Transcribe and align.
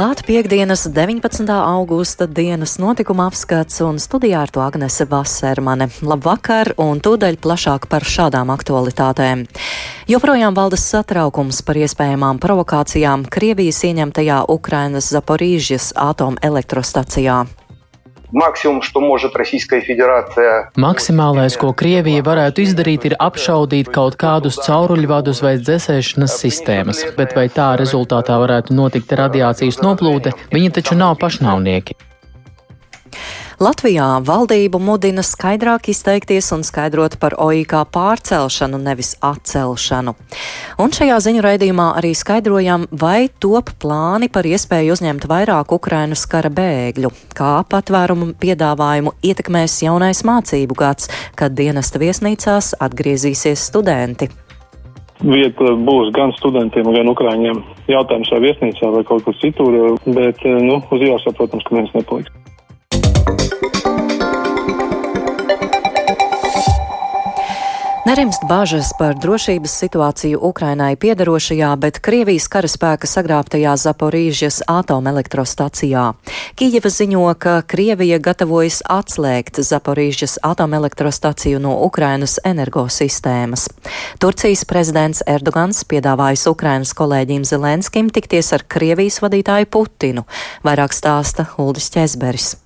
Klāt 0.00 0.22
piekdienas 0.24 0.86
19. 0.88 1.44
augusta 1.52 2.24
dienas 2.24 2.78
notikuma 2.80 3.26
apskats 3.28 3.82
un 3.84 3.98
studijā 4.00 4.38
ar 4.46 4.48
to 4.48 4.62
Agnese 4.64 5.04
Vasermane. 5.04 5.90
Labvakar 6.00 6.70
un 6.80 7.02
tūdaļ 7.04 7.36
plašāk 7.44 7.84
par 7.92 8.08
šādām 8.08 8.48
aktualitātēm. 8.56 9.44
Joprojām 10.08 10.56
valdas 10.56 10.88
satraukums 10.88 11.60
par 11.68 11.84
iespējamām 11.84 12.40
provokācijām 12.40 13.28
Krievijas 13.28 13.84
ieņemtajā 13.92 14.46
Ukrainas 14.48 15.12
Zaporīžas 15.12 15.92
atomelektrostacijā. 16.08 17.42
Maksimālais, 20.78 21.56
ko 21.58 21.72
Krievija 21.74 22.22
varētu 22.26 22.62
izdarīt, 22.62 23.08
ir 23.10 23.16
apšaudīt 23.18 23.90
kaut 23.94 24.14
kādus 24.20 24.60
cauruļvadus 24.62 25.42
vai 25.42 25.56
dzēsēšanas 25.58 26.36
sistēmas, 26.44 27.02
bet 27.18 27.34
vai 27.38 27.48
tā 27.50 27.72
rezultātā 27.80 28.38
varētu 28.38 28.76
notikt 28.78 29.16
radiācijas 29.18 29.80
noplūde, 29.82 30.34
viņi 30.54 30.70
taču 30.78 30.98
nav 31.00 31.18
pašnāvnieki. 31.22 31.98
Latvijā 33.60 34.06
valdību 34.24 34.78
mudina 34.80 35.20
skaidrāk 35.20 35.90
izteikties 35.92 36.46
un 36.56 36.62
skaidrot 36.64 37.18
par 37.20 37.34
OIK 37.44 37.74
pārcelšanu, 37.92 38.78
nevis 38.80 39.10
atcelšanu. 39.20 40.14
Un 40.80 40.94
šajā 40.96 41.18
ziņu 41.26 41.42
raidījumā 41.44 41.90
arī 42.00 42.14
skaidrojam, 42.16 42.86
vai 42.88 43.28
top 43.44 43.74
plāni 43.84 44.30
par 44.32 44.48
iespēju 44.48 44.96
uzņemt 44.96 45.28
vairāk 45.28 45.76
Ukrainas 45.76 46.24
kara 46.24 46.48
bēgļu, 46.48 47.12
kā 47.36 47.52
patvērumu 47.68 48.30
piedāvājumu 48.40 49.12
ietekmēs 49.28 49.76
jaunais 49.84 50.24
mācību 50.24 50.80
gads, 50.80 51.12
kad 51.36 51.52
dienesta 51.52 52.00
viesnīcās 52.00 52.72
atgriezīsies 52.80 53.68
studenti. 53.68 54.32
Vieta 55.20 55.76
būs 55.76 56.14
gan 56.16 56.32
studentiem, 56.40 56.88
gan 56.96 57.12
ukrāņiem. 57.12 57.60
Jautājums 57.92 58.32
vai 58.32 58.46
viesnīcā 58.48 58.96
vai 58.96 59.04
kaut 59.04 59.28
kur 59.28 59.36
citur, 59.44 59.82
bet 60.08 60.46
nu, 60.48 60.80
uz 60.80 61.10
ielas, 61.10 61.28
protams, 61.36 61.68
ka 61.68 61.76
viens 61.76 61.92
nepaliks. 61.92 62.40
Nerimst 68.10 68.42
bažas 68.48 68.88
par 68.98 69.12
drošības 69.14 69.70
situāciju 69.84 70.38
Ukrainai 70.42 70.96
piedarošajā, 70.98 71.68
bet 71.78 72.00
Krievijas 72.02 72.48
karaspēka 72.50 73.06
sagrābtajā 73.06 73.76
Zaporīžas 73.78 74.62
atomelektrostacijā. 74.66 76.06
Kijeva 76.58 76.90
ziņo, 76.90 77.22
ka 77.38 77.52
Krievija 77.62 78.18
gatavojas 78.18 78.80
atslēgt 78.82 79.60
Zaporīžas 79.62 80.40
atomelektrostaciju 80.42 81.60
no 81.62 81.76
Ukrainas 81.86 82.38
energosistēmas. 82.42 83.68
Turcijas 84.18 84.64
prezidents 84.64 85.22
Erdogans 85.22 85.84
piedāvājis 85.84 86.48
Ukrainas 86.50 86.96
kolēģim 86.98 87.44
Zelenskim 87.46 88.10
tikties 88.10 88.50
ar 88.58 88.66
Krievijas 88.66 89.20
vadītāju 89.22 89.70
Putinu. 89.70 90.26
Vairāk 90.66 90.98
stāsta 90.98 91.46
Uldis 91.62 91.92
Česberis. 91.94 92.56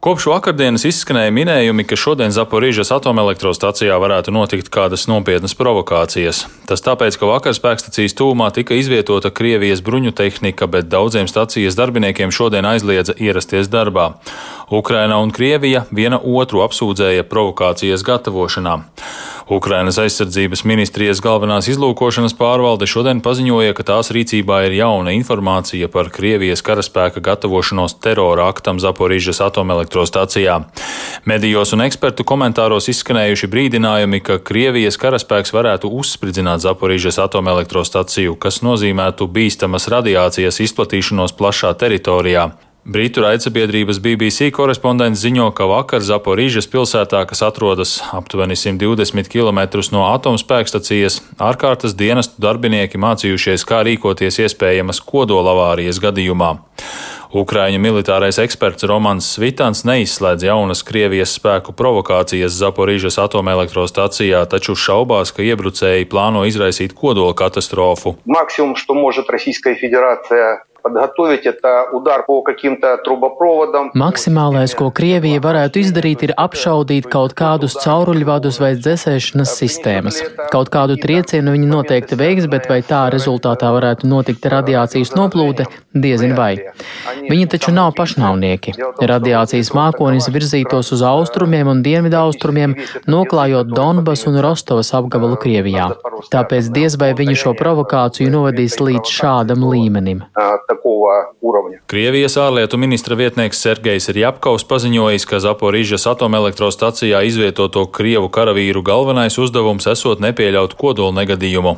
Kopš 0.00 0.30
vakardienas 0.30 0.86
izskanēja 0.88 1.28
minējumi, 1.36 1.84
ka 1.84 1.96
šodien 2.00 2.32
Zaporīžas 2.32 2.88
atomelektrostacijā 2.94 3.98
varētu 4.00 4.32
notikt 4.32 4.70
kādas 4.72 5.02
nopietnas 5.10 5.52
provokācijas. 5.58 6.46
Tas 6.64 6.80
tāpēc, 6.86 7.18
ka 7.20 7.28
vakar 7.28 7.52
spēkstacijas 7.52 8.16
tūmā 8.16 8.48
tika 8.56 8.78
izvietota 8.80 9.28
Krievijas 9.28 9.82
bruņu 9.84 10.14
tehnika, 10.16 10.70
bet 10.72 10.88
daudziem 10.88 11.28
stacijas 11.28 11.76
darbiniekiem 11.76 12.32
šodien 12.32 12.64
aizliedza 12.70 13.12
ierasties 13.20 13.68
darbā. 13.68 14.14
Ukraina 14.72 15.18
un 15.20 15.34
Krievija 15.36 15.84
viena 15.92 16.16
otru 16.16 16.64
apsūdzēja 16.64 17.28
provokācijas 17.28 18.00
gatavošanā. 18.06 18.78
Ukrainas 19.50 19.96
aizsardzības 19.98 20.60
ministrijas 20.62 21.18
galvenās 21.20 21.66
izlūkošanas 21.72 22.36
pārvalde 22.38 22.86
šodien 22.86 23.18
paziņoja, 23.24 23.74
ka 23.74 23.82
tās 23.88 24.12
rīcībā 24.14 24.60
ir 24.68 24.76
jauna 24.78 25.10
informācija 25.16 25.88
par 25.90 26.12
Krievijas 26.14 26.62
karaspēka 26.62 27.18
gatavošanos 27.18 27.96
terora 27.98 28.46
aktam 28.46 28.78
Zaporīžas 28.78 29.42
atomelektrostacijā. 29.42 29.89
Medijos 31.28 31.74
un 31.76 31.84
ekspertu 31.84 32.24
komentāros 32.24 32.88
izskanējuši 32.92 33.50
brīdinājumi, 33.50 34.22
ka 34.24 34.38
Krievijas 34.38 34.96
karaspēks 35.00 35.54
varētu 35.56 35.90
uzspridzināt 36.00 36.64
Zaporīžas 36.64 37.20
atomelektrostaciju, 37.26 38.38
kas 38.40 38.62
nozīmētu 38.66 39.28
bīstamas 39.28 39.90
radiācijas 39.92 40.62
izplatīšanos 40.64 41.36
plašā 41.36 41.74
teritorijā. 41.80 42.50
Brītu 42.80 43.20
raidsabiedrības 43.20 43.98
BBC 44.00 44.46
korespondents 44.56 45.20
ziņo, 45.20 45.50
ka 45.52 45.66
vakar 45.68 46.00
Zaporīžas 46.00 46.64
pilsētā, 46.72 47.20
kas 47.28 47.42
atrodas 47.44 47.98
aptuveni 48.16 48.56
120 48.56 49.28
km 49.28 49.60
no 49.92 50.06
atomspēkstacijas, 50.14 51.20
ārkārtas 51.36 51.92
dienestu 51.92 52.40
darbinieki 52.40 52.96
mācījušies, 52.96 53.66
kā 53.68 53.82
rīkoties 53.84 54.40
iespējamas 54.46 55.02
kodolavārijas 55.04 56.00
gadījumā. 56.00 56.54
Ukraiņu 57.35 57.79
militārais 57.83 58.39
eksperts 58.41 58.87
Romans 58.87 59.27
Svitans 59.35 59.83
neizslēdz 59.87 60.45
jaunas 60.47 60.83
Krievijas 60.87 61.35
spēku 61.39 61.75
provokācijas 61.75 62.55
Zaporīžas 62.59 63.19
atomelektrostacijā, 63.23 64.45
taču 64.49 64.75
šaubās, 64.75 65.33
ka 65.35 65.43
iebrucēji 65.43 66.09
plāno 66.11 66.45
izraisīt 66.47 66.95
kodola 66.95 67.33
katastrofu. 67.33 68.15
Максимум, 68.25 68.75
что 68.75 68.93
может 68.93 69.29
Российская 69.29 69.75
Федерация 69.75 70.63
подготовить 70.85 71.47
это 71.47 71.87
удар 71.91 72.23
по 72.27 72.43
каким-то 72.43 72.97
трубопроводам. 72.97 73.89
Maksimālais, 73.95 74.75
ko 74.77 74.91
Krievija 74.93 75.41
varētu 75.41 75.81
izdarīt, 75.81 76.21
ir 76.27 76.33
apšaudīt 76.37 77.07
kaut 77.09 77.33
kādus 77.33 77.73
cauruļvadus 77.81 78.59
vai 78.61 78.75
dzēsēšanas 78.77 79.53
sistēmas. 79.57 80.19
Kaut 80.53 80.69
kādu 80.69 80.99
triecienu 81.01 81.55
viņi 81.55 81.71
noteikti 81.71 82.19
veiks, 82.19 82.45
bet 82.45 82.69
vai 82.69 82.83
tā 82.85 83.07
rezultātā 83.09 83.71
varētu 83.73 84.05
notikt 84.05 84.45
radiācijas 84.45 85.15
noplūde, 85.17 85.65
diezin 85.89 86.35
vai. 86.37 86.53
Viņi 87.31 87.49
taču 87.55 87.73
nav 87.73 87.95
pašnāvnieki. 87.97 88.77
Radiācijas 89.01 89.73
mākonis 89.73 90.29
virzītos 90.29 90.93
uz 90.93 91.01
austrumiem 91.01 91.73
un 91.73 91.81
dienvidu 91.81 92.21
austrumiem, 92.21 92.77
noklājot 93.09 93.73
Donbas 93.73 94.27
un 94.29 94.37
Rostovas 94.37 94.93
apgabalu 94.93 95.41
Krievijā. 95.41 95.89
Tāpēc 96.29 96.69
diez 96.77 97.01
vai 97.01 97.15
viņi 97.17 97.41
šo 97.41 97.57
provokāciju 97.57 98.29
novadīs 98.37 98.77
līdz 98.77 99.17
šādam 99.17 99.65
līmenim 99.65 100.21
такого 100.69 101.33
уровня. 101.41 101.79
Krievijas 101.87 102.37
ārlietu 102.37 102.77
ministra 102.77 103.15
vietnieks 103.15 103.61
Sergejs 103.61 104.09
Rjapkovs 104.09 104.65
paziņojis, 104.69 105.25
ka 105.29 105.41
Zaporīžas 105.43 106.07
atomelektrostacijā 106.11 107.23
izvietoto 107.27 107.85
Krievu 107.85 108.29
karavīru 108.29 108.83
galvenais 108.85 109.37
uzdevums 109.37 109.87
esot 109.87 110.23
nepieļaut 110.23 110.77
kodola 110.79 111.13
negadījumu. 111.21 111.77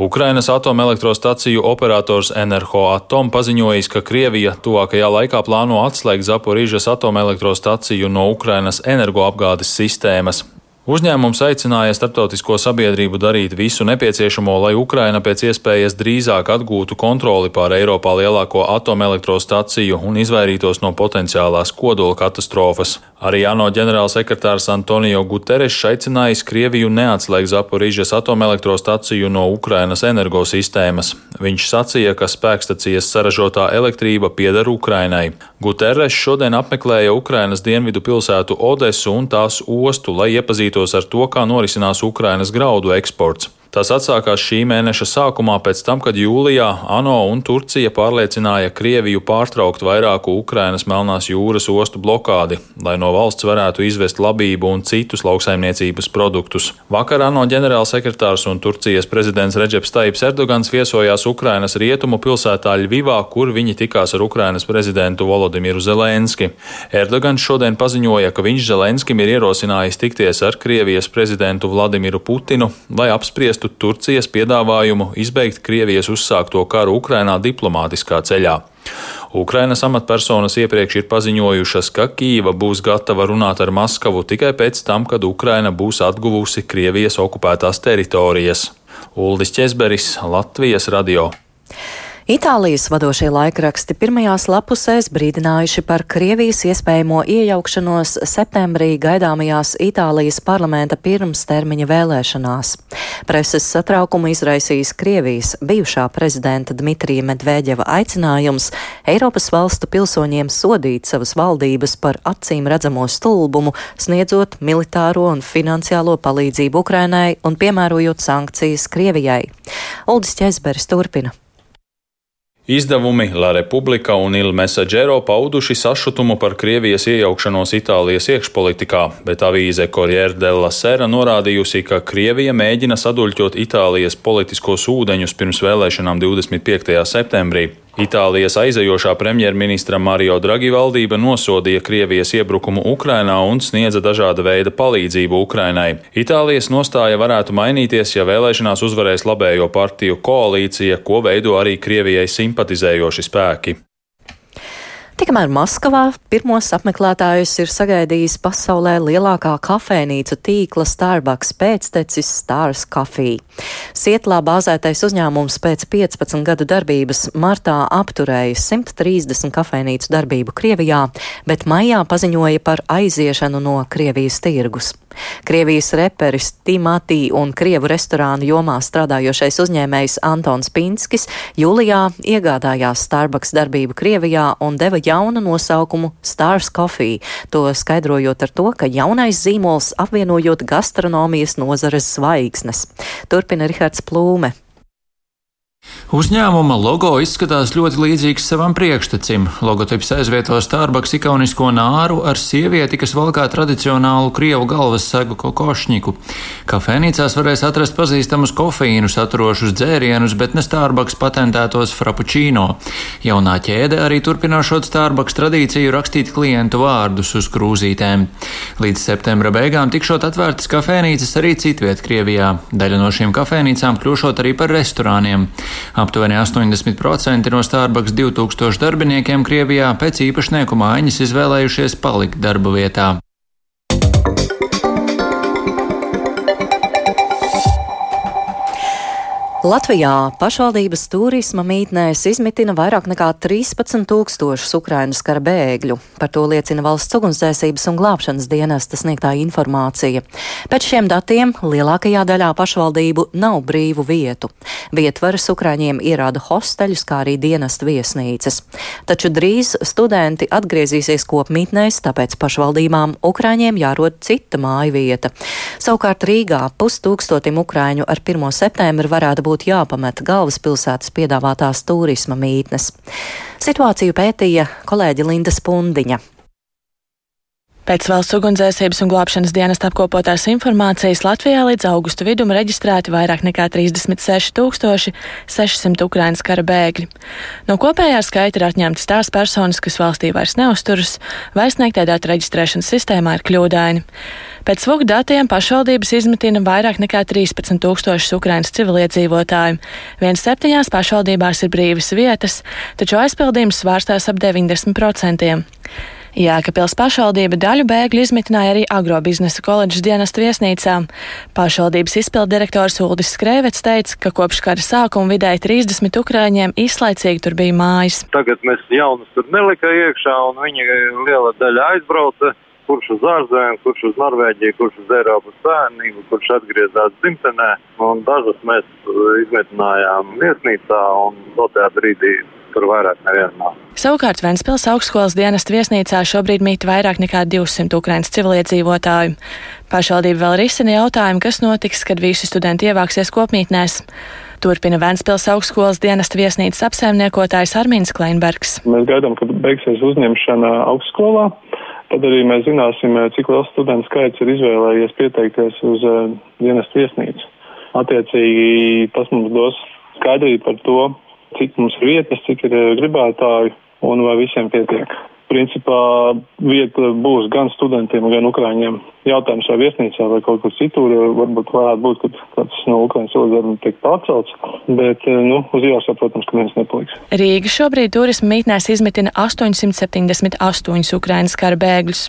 Ukrainas 0.00 0.48
atomelektrostaciju 0.48 1.60
operators 1.64 2.30
Enerho 2.36 2.86
Atom 2.94 3.28
paziņojis, 3.30 3.88
ka 3.92 4.00
Krievija 4.00 4.54
tuvākajā 4.64 5.10
laikā 5.12 5.42
plāno 5.44 5.82
atslēgt 5.84 6.24
Zaporīžas 6.24 6.88
atomelektrostaciju 6.88 8.08
no 8.08 8.30
Ukrainas 8.32 8.80
energoapgādes 8.86 9.74
sistēmas. 9.76 10.44
Uzņēmums 10.85 11.39
aicināja 11.41 11.95
starptautisko 11.97 12.59
sabiedrību 12.61 13.17
darīt 13.17 13.55
visu 13.57 13.81
nepieciešamo, 13.89 14.53
lai 14.67 14.75
Ukraina 14.77 15.17
pēc 15.17 15.47
iespējas 15.47 15.95
drīzāk 15.97 16.51
atgūtu 16.53 16.93
kontroli 16.93 17.49
pār 17.49 17.73
Eiropā 17.73 18.13
lielāko 18.19 18.67
atomelektrostaciju 18.69 19.97
un 20.05 20.19
izvairītos 20.21 20.83
no 20.85 20.93
potenciālās 20.93 21.73
kodola 21.73 22.13
katastrofas. 22.19 22.99
Arī 23.25 23.39
ANO 23.49 23.71
ģenerālsekretārs 23.73 24.67
Antonio 24.69 25.23
Guterres 25.25 25.79
aicinājis 25.89 26.43
Krieviju 26.45 26.91
neatslēgt 26.93 27.49
Zaporīžas 27.49 28.13
atomelektrostaciju 28.19 29.31
no 29.33 29.47
Ukrainas 29.55 30.05
energosistēmas. 30.05 31.15
Viņš 31.41 31.65
sacīja, 31.71 32.13
ka 32.13 32.29
spēkstacijas 32.29 33.09
saražotā 33.09 33.71
elektrība 33.73 34.29
pieder 34.29 34.69
Ukrainai. 34.69 35.31
Guterres 35.63 36.13
šodien 36.13 36.53
apmeklēja 36.59 37.15
Ukrainas 37.15 37.65
dienvidu 37.65 38.03
pilsētu 38.05 38.59
Odesu 38.59 39.15
un 39.15 39.31
tās 39.31 39.63
ostu, 39.65 40.13
lai 40.13 40.29
iepazītu 40.35 40.74
iepazītos 40.75 40.95
ar 40.95 41.05
to, 41.07 41.25
kā 41.31 41.45
norisinās 41.47 42.03
Ukrainas 42.03 42.51
graudu 42.51 42.93
eksports. 42.95 43.49
Tas 43.75 43.89
atsākās 43.91 44.39
šī 44.39 44.61
mēneša 44.69 45.03
sākumā, 45.03 45.57
pēc 45.59 45.81
tam, 45.83 45.99
kad 45.99 46.15
jūlijā 46.15 46.63
ANO 46.95 47.15
un 47.27 47.41
Turcija 47.43 47.89
pārliecināja 47.91 48.69
Krieviju 48.71 49.19
pārtraukt 49.27 49.81
vairāku 49.83 50.31
Ukrainas 50.39 50.85
Melnās 50.87 51.27
jūras 51.27 51.67
ostu 51.67 51.99
blokādi, 51.99 52.55
lai 52.85 52.93
no 52.95 53.09
valsts 53.11 53.43
varētu 53.43 53.83
izvest 53.83 54.21
labību 54.23 54.69
un 54.71 54.83
citus 54.87 55.25
lauksaimniecības 55.27 56.07
produktus. 56.15 56.69
Vakar 56.87 57.25
ANO 57.25 57.43
ģenerālsekretārs 57.51 58.45
un 58.47 58.61
Turcijas 58.63 59.09
prezidents 59.11 59.59
Reģeps 59.59 59.91
Taips 59.91 60.23
Erdogans 60.29 60.71
viesojās 60.71 61.27
Ukrainas 61.27 61.75
rietumu 61.75 62.21
pilsētā 62.23 62.77
Ļvivā, 62.85 63.19
kur 63.27 63.51
viņi 63.51 63.75
tikās 63.83 64.15
ar 64.15 64.23
Ukrainas 64.23 64.63
prezidentu 64.71 65.27
Volodimiru 65.27 65.83
Zelenski. 65.83 66.53
Erdogans 66.95 67.43
šodien 67.43 67.75
paziņoja, 67.75 68.31
ka 68.31 68.47
viņš 68.47 68.71
Zelenskim 68.71 69.19
ir 69.19 69.35
ierosinājis 69.35 69.99
tikties 69.99 70.43
ar 70.47 70.61
Krievijas 70.63 71.11
prezidentu 71.11 71.75
Vladimiru 71.75 72.23
Putinu, 72.23 72.71
lai 72.87 73.11
apspriestu 73.11 73.64
atbalstu 73.65 73.69
Turcijas 73.77 74.27
piedāvājumu 74.27 75.13
izbeigt 75.15 75.61
Krievijas 75.63 76.09
uzsākto 76.09 76.65
karu 76.67 76.99
Ukrainā 76.99 77.39
diplomātiskā 77.39 78.21
ceļā. 78.21 78.61
Ukrainas 79.33 79.83
amatpersonas 79.83 80.57
iepriekš 80.57 80.95
ir 81.01 81.07
paziņojušas, 81.09 81.91
ka 81.91 82.07
Kīva 82.07 82.53
būs 82.53 82.81
gatava 82.81 83.25
runāt 83.25 83.61
ar 83.61 83.71
Maskavu 83.71 84.23
tikai 84.23 84.53
pēc 84.53 84.83
tam, 84.85 85.05
kad 85.05 85.23
Ukraina 85.23 85.71
būs 85.71 86.01
atguvusi 86.01 86.63
Krievijas 86.63 87.17
okupētās 87.19 87.81
teritorijas. 87.81 88.71
Uldis 89.15 89.51
Česberis, 89.51 90.17
Latvijas 90.23 90.87
radio. 90.87 91.31
Itālijas 92.25 92.87
vadošie 92.89 93.27
laikraksti 93.29 93.93
pirmajās 94.01 94.47
lapusēs 94.49 95.11
brīdinājuši 95.13 95.83
par 95.85 96.01
Krievijas 96.09 96.63
iespējamo 96.65 97.19
iejaukšanos 97.29 98.15
septembrī 98.25 98.95
gaidāmajās 98.97 99.75
Itālijas 99.85 100.39
parlamenta 100.41 100.97
pirmstermiņa 100.97 101.85
vēlēšanās. 101.91 102.71
Preses 103.29 103.69
satraukumu 103.75 104.33
izraisījis 104.33 104.95
Krievijas 104.97 105.53
bijušā 105.61 106.07
prezidenta 106.17 106.73
Dmitrija 106.73 107.27
Medvēģeva 107.29 107.85
aicinājums 107.99 108.71
Eiropas 109.05 109.51
valstu 109.53 109.85
pilsoņiem 109.85 110.49
sodīt 110.49 111.05
savas 111.05 111.37
valdības 111.37 111.93
par 112.01 112.17
acīm 112.25 112.65
redzamo 112.65 113.05
stulbumu, 113.05 113.77
sniedzot 114.01 114.57
militāro 114.65 115.29
un 115.29 115.45
finansiālo 115.45 116.17
palīdzību 116.17 116.81
Ukrainai 116.81 117.37
un 117.45 117.53
piemērojot 117.53 118.29
sankcijas 118.31 118.89
Krievijai. 118.89 119.43
Uldis 120.09 120.33
Ķezberis 120.41 120.89
turpina. 120.89 121.37
Izdevumi 122.67 123.29
La 123.33 123.51
Repubblica 123.51 124.15
un 124.15 124.35
Il 124.35 124.51
Messaggero 124.51 125.21
pauduši 125.21 125.75
sašutumu 125.75 126.35
par 126.39 126.55
Krievijas 126.57 127.05
iejaukšanos 127.07 127.75
Itālijas 127.77 128.25
iekšpolitikā, 128.33 129.03
bet 129.27 129.45
avīze 129.45 129.85
Corriere 129.93 130.33
della 130.33 130.71
Sera 130.73 131.05
norādījusi, 131.05 131.83
ka 131.85 132.01
Krievija 132.01 132.57
mēģina 132.57 132.97
saduļķot 132.97 133.59
Itālijas 133.67 134.17
politiskos 134.17 134.87
ūdeņus 134.89 135.37
pirms 135.37 135.61
vēlēšanām 135.61 136.17
25. 136.25 136.97
septembrī. 137.05 137.67
Itālijas 137.95 138.57
aizejošā 138.59 139.13
premjerministra 139.15 139.95
Mario 140.03 140.35
Draghi 140.43 140.67
valdība 140.73 141.15
nosodīja 141.15 141.79
Krievijas 141.79 142.33
iebrukumu 142.35 142.83
Ukrainā 142.91 143.37
un 143.47 143.61
sniedza 143.63 144.01
dažāda 144.03 144.43
veida 144.43 144.73
palīdzību 144.75 145.39
Ukrainai. 145.45 146.01
Itālijas 146.11 146.67
nostāja 146.73 147.15
varētu 147.15 147.55
mainīties, 147.55 148.17
ja 148.17 148.27
vēlēšanās 148.27 148.83
uzvarēs 148.83 149.23
labējo 149.23 149.71
partiju 149.71 150.19
koalīcija, 150.19 150.99
ko 151.07 151.23
veido 151.23 151.55
arī 151.55 151.79
Krievijai 151.79 152.27
simpatizējoši 152.27 153.29
spēki. 153.31 153.79
Tikmēr 155.15 155.47
Maskavā 155.47 156.09
pirmos 156.27 156.67
apmeklētājus 156.75 157.53
ir 157.63 157.69
sagaidījis 157.71 158.33
pasaulē 158.43 158.97
lielākā 158.99 159.53
kafejnīcu 159.63 160.35
tīkla 160.43 160.83
Starbucks 160.91 161.53
pēctecis 161.55 162.33
Stars 162.41 162.83
Coffee. 162.91 163.37
Sietlā 163.95 164.41
bāzētais 164.43 165.05
uzņēmums 165.07 165.55
pēc 165.63 165.87
15 165.95 166.43
gadu 166.43 166.67
darbības 166.67 167.29
martā 167.31 167.77
apturēja 167.95 168.59
130 168.59 169.55
kafejnīcu 169.55 170.11
darbību 170.17 170.51
Krievijā, 170.59 171.05
bet 171.47 171.63
maijā 171.63 172.03
paziņoja 172.11 172.65
par 172.67 172.83
aiziešanu 172.99 173.63
no 173.63 173.79
Krievijas 173.87 174.43
tirgus. 174.43 174.91
Krievijas 175.45 175.91
reperis 175.97 176.51
Timatī 176.65 177.29
un 177.35 177.53
Krievu 177.55 177.89
restorānu 177.91 178.47
jomā 178.49 178.77
strādājošais 178.83 179.59
uzņēmējs 179.65 180.19
Antons 180.25 180.71
Pinskis 180.73 181.27
jūlijā 181.59 182.01
iegādājās 182.25 183.05
Starbucks 183.07 183.55
darbību 183.55 183.97
Krievijā 183.97 184.47
un 184.65 184.79
deva 184.81 184.99
jaunu 184.99 185.43
nosaukumu 185.45 186.11
Stars 186.25 186.71
Coffee, 186.73 187.21
to 187.49 187.67
skaidrojot 187.73 188.43
ar 188.47 188.55
to, 188.55 188.67
ka 188.75 188.89
jaunais 188.91 189.39
zīmols 189.45 189.93
apvienojot 190.01 190.65
gastronomijas 190.67 191.57
nozares 191.61 192.11
zvaigznes. 192.17 192.87
Turpina 193.29 193.69
Rihards 193.71 194.03
Plūme. 194.05 194.55
Uzņēmuma 196.15 196.75
logo 196.79 197.09
izskatās 197.19 197.73
ļoti 197.75 197.97
līdzīgs 197.99 198.45
savam 198.47 198.75
priekštecim. 198.77 199.49
Logotips 199.65 200.13
aizvieto 200.15 200.55
Starbucks 200.63 201.15
ikonisko 201.17 201.71
nāru 201.75 202.21
ar 202.23 202.37
sievieti, 202.39 202.95
kas 203.01 203.11
valkā 203.17 203.43
tradicionālu 203.51 204.29
krievu 204.31 204.67
galvas 204.69 205.07
segu 205.11 205.35
kokošņiku. 205.35 206.13
Kafejnīcās 206.69 207.35
varēs 207.35 207.65
atrast 207.67 207.97
pazīstamus 207.97 208.53
kofeīnu 208.55 209.09
saturošus 209.11 209.73
dzērienus, 209.75 210.37
bet 210.39 210.53
ne 210.55 210.63
Starbucks 210.63 211.17
patentētos 211.19 211.91
frappuccino. 211.97 212.77
Jaunā 213.25 213.57
ķēde 213.65 213.99
arī 214.05 214.21
turpinošot 214.23 214.87
Starbucks 214.87 215.35
tradīciju 215.41 215.91
rakstīt 215.97 216.31
klientu 216.37 216.83
vārdus 216.85 217.33
uz 217.41 217.49
krūzītēm. 217.51 218.27
Līdz 218.85 219.07
septembra 219.09 219.51
beigām 219.51 219.91
tikšot 219.91 220.29
atvērtas 220.29 220.71
kafejnīcas 220.71 221.35
arī 221.41 221.57
citviet 221.59 222.05
Krievijā. 222.05 222.53
Daļa 222.71 223.03
no 223.03 223.11
šīm 223.11 223.35
kafejnīcām 223.35 223.99
kļūšot 223.99 224.45
arī 224.45 224.55
par 224.55 224.71
restorāniem. 224.77 225.49
Aptuveni 225.93 226.39
80% 226.39 227.51
no 227.51 227.63
Starbucks 227.63 228.15
2000 228.15 228.81
darbiniekiem 228.81 229.45
Krievijā 229.47 229.91
pēc 229.99 230.23
īpašnieku 230.29 230.79
mājiņas 230.79 231.21
izvēlējušies 231.27 231.99
palikt 232.03 232.41
darba 232.41 232.75
vietā. 232.75 233.13
Latvijā 239.65 240.29
pašvaldības 240.37 241.07
turisma 241.09 241.63
mītnēs 241.65 242.19
izmitina 242.29 242.75
vairāk 242.77 243.07
nekā 243.09 243.31
13 243.41 244.03
tūkstošus 244.05 244.75
Ukrainas 244.77 245.23
kara 245.25 245.41
bēgļu. 245.41 245.95
Par 246.21 246.29
to 246.29 246.43
liecina 246.51 246.83
valsts 246.85 247.17
ugunsdzēsības 247.17 247.87
un 247.89 247.97
glābšanas 247.97 248.45
dienesta 248.51 248.99
sniegtā 248.99 249.31
informācija. 249.41 250.21
Pēc 250.69 250.85
šiem 250.85 251.09
datiem 251.09 251.55
lielākajā 251.65 252.27
daļā 252.29 252.51
pašvaldību 252.59 253.31
nav 253.41 253.63
brīvu 253.65 254.05
vietu. 254.05 254.51
Vietvaras 254.93 255.49
Ukraiņiem 255.49 255.97
ierāda 255.97 256.43
hosteļus, 256.45 257.05
kā 257.09 257.23
arī 257.23 257.33
dienesta 257.41 257.89
viesnīcas. 257.89 258.61
Taču 259.09 259.33
drīz 259.33 259.73
studenti 259.81 260.45
atgriezīsies 260.45 261.25
kopmītnēs, 261.25 262.03
tāpēc 262.05 262.37
pašvaldībām 262.37 263.17
Ukraiņiem 263.25 263.81
jārod 263.81 264.21
cita 264.21 264.61
māja 264.61 264.93
vieta. 264.93 265.33
Savukārt 265.81 266.29
Rīgā 266.29 266.61
pustūkstotim 266.77 267.57
Ukraiņu 267.65 268.05
ar 268.05 268.21
1. 268.21 268.47
septembri 268.61 269.09
varētu 269.09 269.41
būt 269.41 269.54
būtu 269.55 269.71
jāpamet 269.71 270.19
galvaspilsētas 270.27 271.13
piedāvātās 271.15 271.85
turisma 271.87 272.35
mītnes. 272.35 272.91
Situāciju 273.63 274.15
pētīja 274.15 274.67
kolēģi 274.89 275.27
Linda 275.31 275.53
Spundiņa. 275.55 276.34
Pēc 277.85 278.07
valsts 278.09 278.33
ugunsdzēsības 278.33 278.97
un 279.03 279.09
glābšanas 279.11 279.51
dienas 279.53 279.77
apkopotās 279.85 280.47
informācijas 280.49 281.19
Latvijā 281.21 281.61
līdz 281.67 281.85
augusta 281.91 282.25
vidum 282.25 282.49
reģistrēti 282.49 283.13
vairāk 283.13 283.45
nekā 283.45 283.69
36,600 283.75 286.01
Ukrainas 286.01 286.41
kara 286.41 286.65
bēgļi. 286.65 287.05
No 287.69 287.77
kopējā 287.77 288.17
skaita 288.25 288.57
ir 288.57 288.65
atņemtas 288.71 289.05
tās 289.11 289.29
personas, 289.29 289.77
kas 289.85 290.01
valstī 290.01 290.33
vairs 290.33 290.57
neuzturas, 290.57 291.21
vai 291.53 291.69
sniegtē 291.69 292.09
datu 292.09 292.33
reģistrēšanas 292.33 292.89
sistēmā 292.89 293.37
ir 293.37 293.45
kļūdaini. 293.45 294.01
Pēc 294.65 294.81
SVUG 294.81 295.05
datiem 295.05 295.45
pašvaldības 295.45 296.09
izmetina 296.17 296.65
vairāk 296.65 296.97
nekā 297.05 297.21
13 297.29 297.77
tūkstošus 297.85 298.33
Ukrainas 298.33 298.73
civiliedzīvotāju. 298.73 299.77
Viens 300.25 300.41
septiņās 300.41 300.89
pašvaldībās 300.89 301.61
ir 301.61 301.69
brīvas 301.77 302.09
vietas, 302.17 302.65
taču 302.97 303.21
aizpildījums 303.21 303.85
svārstās 303.85 304.25
ap 304.33 304.41
90%. 304.41 305.61
Jēkabils 306.35 306.97
pašvaldība 306.99 307.55
daļu 307.55 307.85
bēgļu 307.87 308.23
izmitināja 308.25 308.73
arī 308.73 308.83
agrobiznesa 308.91 309.63
koledžas 309.63 310.03
dienestu 310.03 310.43
viesnīcā. 310.43 310.95
Pašvaldības 311.55 312.17
izpildirektors 312.19 312.99
Uldis 313.05 313.31
Skrēvets 313.37 313.85
teica, 313.85 314.17
ka 314.19 314.33
kopš 314.35 314.59
kara 314.65 314.83
sākuma 314.83 315.31
vidēji 315.31 315.63
30 315.63 316.19
ukrāņiem 316.19 316.75
īslaicīgi 316.75 317.43
tur 317.45 317.55
bija 317.55 317.77
mājas. 317.79 318.25
Tagad 318.35 318.59
mēs 318.67 318.83
jaunus 318.91 319.31
tur 319.37 319.47
nelika 319.55 319.87
iekšā 319.87 320.35
un 320.49 320.59
viņi 320.59 320.89
liela 321.23 321.55
daļa 321.61 321.89
aizbrauca 321.95 322.51
kurš 322.85 323.07
uz 323.15 323.23
ārzemēm, 323.25 323.79
kurš 323.81 324.03
uz 324.11 324.19
Norvēģiju, 324.21 324.75
kurš 324.77 324.99
uz 325.01 325.13
Eiropas 325.17 325.55
Savienību, 325.63 326.25
kurš 326.29 326.51
atgriezās 326.59 327.15
dzimtenē. 327.23 327.69
Un 328.05 328.21
dažus 328.27 328.59
mēs 328.67 328.85
izmetinājām 329.45 330.35
viesnīcā 330.43 331.01
un 331.23 331.39
dotajā 331.57 331.89
brīdī 331.95 332.35
tur 332.75 332.87
vairāk 332.91 333.21
neviena 333.25 333.51
nav. 333.59 333.75
Savukārt 333.95 334.43
Ventspils 334.43 334.85
augstskolas 334.91 335.37
dienesta 335.39 335.71
viesnīcā 335.71 336.21
šobrīd 336.27 336.63
mīt 336.65 336.83
vairāk 336.87 337.21
nekā 337.23 337.45
200 337.47 337.95
Ukrainas 337.95 338.33
civiliedzīvotāju. 338.35 339.37
Pašvaldība 339.91 340.41
vēl 340.43 340.57
risina 340.65 340.97
jautājumu, 340.99 341.39
kas 341.43 341.61
notiks, 341.63 342.03
kad 342.07 342.19
visi 342.19 342.49
studenti 342.49 342.91
ievāksies 342.91 343.31
kopmītnēs. 343.35 344.01
Turpina 344.63 344.99
Ventspils 344.99 345.47
augstskolas 345.51 345.99
dienesta 346.03 346.39
viesnīcas 346.39 346.83
apsaimniekotājs 346.87 347.75
Armīns 347.79 348.13
Kleinbergs. 348.15 348.79
Mēs 348.87 349.07
gaidām, 349.07 349.35
kad 349.39 349.51
beigsies 349.63 350.03
uzņemšana 350.03 350.71
augstskolā. 350.91 351.49
Tad 352.11 352.23
arī 352.25 352.43
mēs 352.47 352.63
zināsim, 352.67 353.17
cik 353.35 353.49
liels 353.51 353.69
studentu 353.73 354.07
skaits 354.09 354.41
ir 354.43 354.51
izvēlējies 354.55 355.13
pieteikties 355.19 355.79
uz 355.89 356.03
uh, 356.05 356.31
dienestu 356.61 357.01
viesnīcu. 357.01 357.51
Attiecīgi 357.99 359.11
tas 359.15 359.31
mums 359.33 359.53
dos 359.55 359.77
skaidrību 360.19 360.63
par 360.65 360.81
to, 360.87 360.99
cik 361.59 361.77
mums 361.79 361.95
ir 362.01 362.11
vietas, 362.11 362.41
cik 362.47 362.65
ir 362.67 362.75
gribētāju 363.01 363.73
un 364.05 364.23
vai 364.27 364.35
visiem 364.41 364.69
pietiek. 364.73 365.11
Principā 365.51 366.35
vieta 366.59 367.11
būs 367.25 367.49
gan 367.53 367.69
studentiem, 367.75 368.27
gan 368.31 368.47
ukrāņiem. 368.49 369.01
Jautājums 369.25 369.65
vai 369.71 369.77
viesnīcā 369.81 370.27
vai 370.29 370.37
kaut 370.45 370.59
kur 370.61 370.73
citur, 370.77 371.09
varbūt 371.33 371.71
varētu 371.73 372.01
būt, 372.03 372.19
ka 372.21 372.49
kāds 372.59 372.81
no 372.85 372.99
Ukrainas 373.07 373.33
cilvēkiem 373.33 373.77
tiek 373.81 373.95
pārcelts, 374.03 374.51
bet, 374.85 375.25
nu, 375.25 375.63
uz 375.73 375.87
ielas, 375.87 376.05
protams, 376.19 376.45
ka 376.45 376.59
viens 376.59 376.75
nepaliks. 376.77 377.15
Rīga 377.33 377.71
šobrīd 377.73 378.13
turismu 378.13 378.51
mītnēs 378.51 378.85
izmitina 378.93 379.33
878 379.33 381.17
Ukrainas 381.17 381.57
kara 381.57 381.79
bēgļus. 381.81 382.27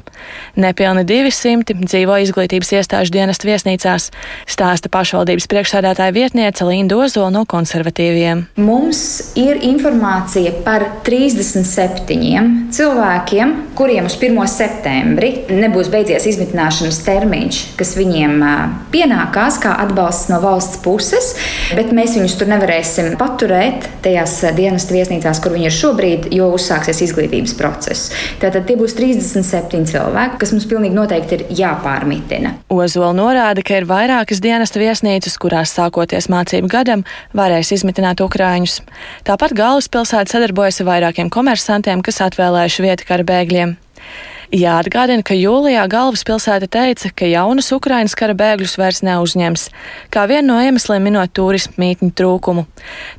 Nepilni 0.56 1.04
200 1.04 1.76
dzīvo 1.84 2.16
izglītības 2.24 2.72
iestāžu 2.78 3.12
dienestu 3.18 3.50
viesnīcās, 3.50 4.08
stāsta 4.48 4.88
pašvaldības 4.92 5.50
priekšsādātāja 5.52 6.16
vietniece 6.16 6.64
Linda 6.64 6.96
Ozola 7.04 7.28
no 7.34 7.44
konservatīviem. 7.44 8.46
Mums 8.56 9.04
ir 9.36 9.60
informācija 9.68 10.54
par 10.64 10.88
37 11.04 12.72
cilvēkiem, 12.72 13.05
kuriem 13.76 14.08
uz 14.08 14.16
1. 14.18 14.36
septembri 14.50 15.30
nebūs 15.52 15.90
beidzies 15.92 16.26
izmitināšanas 16.30 16.98
termiņš, 17.06 17.60
kas 17.78 17.92
viņiem 17.98 18.40
pienākās 18.92 19.58
kā 19.62 19.74
atbalsts 19.84 20.30
no 20.32 20.40
valsts 20.42 20.80
puses, 20.84 21.32
bet 21.76 21.92
mēs 21.96 22.16
viņus 22.16 22.36
tur 22.40 22.50
nevarēsim 22.50 23.12
paturēt 23.20 23.86
tajās 24.04 24.38
dienas 24.56 24.88
viesnīcās, 24.90 25.40
kur 25.44 25.54
viņi 25.54 25.68
ir 25.68 25.76
šobrīd, 25.76 26.28
jo 26.34 26.48
uzsāksies 26.56 27.04
izglītības 27.06 27.54
process. 27.58 28.10
Tātad 28.42 28.66
tie 28.68 28.78
būs 28.80 28.96
37 28.98 29.86
cilvēki, 29.92 30.40
kas 30.40 30.54
mums 30.54 30.66
pilnīgi 30.70 30.96
noteikti 30.96 31.38
ir 31.38 31.44
jāpārmitina. 31.60 32.56
Ozola 32.72 33.12
norāda, 33.16 33.62
ka 33.66 33.78
ir 33.80 33.88
vairākas 33.88 34.40
dienesta 34.44 34.80
viesnīcas, 34.82 35.38
kurās 35.42 35.74
sākoties 35.76 36.30
mācību 36.32 36.70
gadam 36.72 37.04
varēs 37.36 37.74
izmitināt 37.76 38.22
ukrāņus. 38.24 38.80
Tāpat 39.28 39.54
galvaspilsēta 39.58 40.36
sadarbojas 40.36 40.80
ar 40.82 40.90
vairākiem 40.90 41.30
komersantiem, 41.32 42.02
kas 42.06 42.22
atvēlējuši 42.24 42.86
vietu 42.86 42.95
kara 43.04 43.26
bēgļiem. 43.26 43.76
Jāatgādina, 44.54 45.24
ka 45.26 45.34
jūlijā 45.34 45.82
galvaspilsēta 45.90 46.68
teica, 46.70 47.10
ka 47.10 47.26
jaunas 47.26 47.72
Ukrainas 47.74 48.14
kara 48.14 48.34
bēgļus 48.38 48.76
vairs 48.78 49.00
neuzņems, 49.02 49.64
kā 50.14 50.22
vienu 50.30 50.52
no 50.52 50.58
iemesliem 50.62 51.02
minot 51.02 51.32
turismu 51.34 51.74
mītņu 51.82 52.12
trūkumu. 52.14 52.62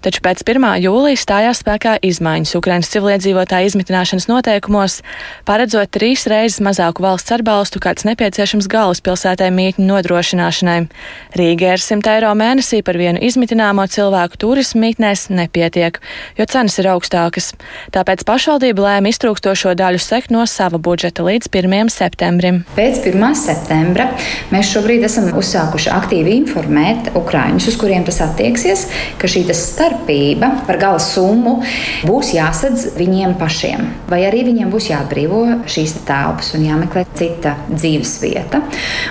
Taču 0.06 0.24
pēc 0.24 0.46
1. 0.48 0.68
jūlijas 0.86 1.26
stājās 1.26 1.60
spēkā 1.64 1.98
izmaiņas 2.08 2.56
Ukrainas 2.56 2.92
civiliedzīvotāju 2.94 3.72
izmitināšanas 3.74 4.30
noteikumos, 4.32 5.02
paredzot 5.44 5.92
trīs 5.92 6.24
reizes 6.32 6.62
mazāku 6.64 7.04
valsts 7.04 7.36
atbalstu, 7.36 7.84
kāds 7.84 8.08
nepieciešams 8.08 8.72
galvaspilsētai 8.72 9.52
mītņu 9.52 9.84
nodrošināšanai. 9.90 10.78
Rīgai 11.36 11.74
ar 11.76 11.84
100 11.84 12.14
eiro 12.14 12.32
mēnesī 12.40 12.80
par 12.88 12.96
vienu 12.96 13.20
izmitināmo 13.20 13.84
cilvēku 13.92 14.40
turismu 14.40 14.86
mītnēs 14.86 15.28
nepietiek, 15.36 16.00
jo 16.40 16.48
cenas 16.48 16.80
ir 16.80 16.88
augstākas. 16.96 17.52
Tāpēc 17.92 18.24
pašvaldība 18.24 18.88
lēma 18.88 19.12
iztrūkstošo 19.12 19.76
daļu 19.76 20.00
sekt 20.00 20.32
no 20.32 20.48
sava 20.48 20.80
budžeta 20.80 21.17
budžeta 21.18 21.24
līdz 21.24 21.48
1. 21.50 21.90
septembrim. 21.90 22.64
Pēc 22.76 23.02
1. 23.02 23.36
septembra 23.36 24.08
mēs 24.52 24.70
šobrīd 24.70 25.04
esam 25.06 25.32
uzsākuši 25.38 25.90
aktīvi 25.90 26.36
informēt 26.38 27.12
Ukrāņus, 27.18 27.68
uz 27.72 27.78
kuriem 27.80 28.06
tas 28.06 28.22
attieksies, 28.22 28.88
ka 29.18 29.28
šī 29.28 29.46
starpība 29.54 30.66
par 30.68 30.78
gala 30.78 31.00
summu 31.00 31.62
būs 32.06 32.34
jāsadz 32.36 32.94
viņiem 32.98 33.38
pašiem, 33.40 33.88
vai 34.10 34.26
arī 34.28 34.44
viņiem 34.48 34.70
būs 34.70 34.92
jāatbrīvo 34.92 35.64
šīs 35.68 35.96
telpas 36.08 36.54
un 36.54 36.66
jāmeklē 36.68 37.06
cita 37.18 37.56
dzīves 37.72 38.18
vieta. 38.22 38.62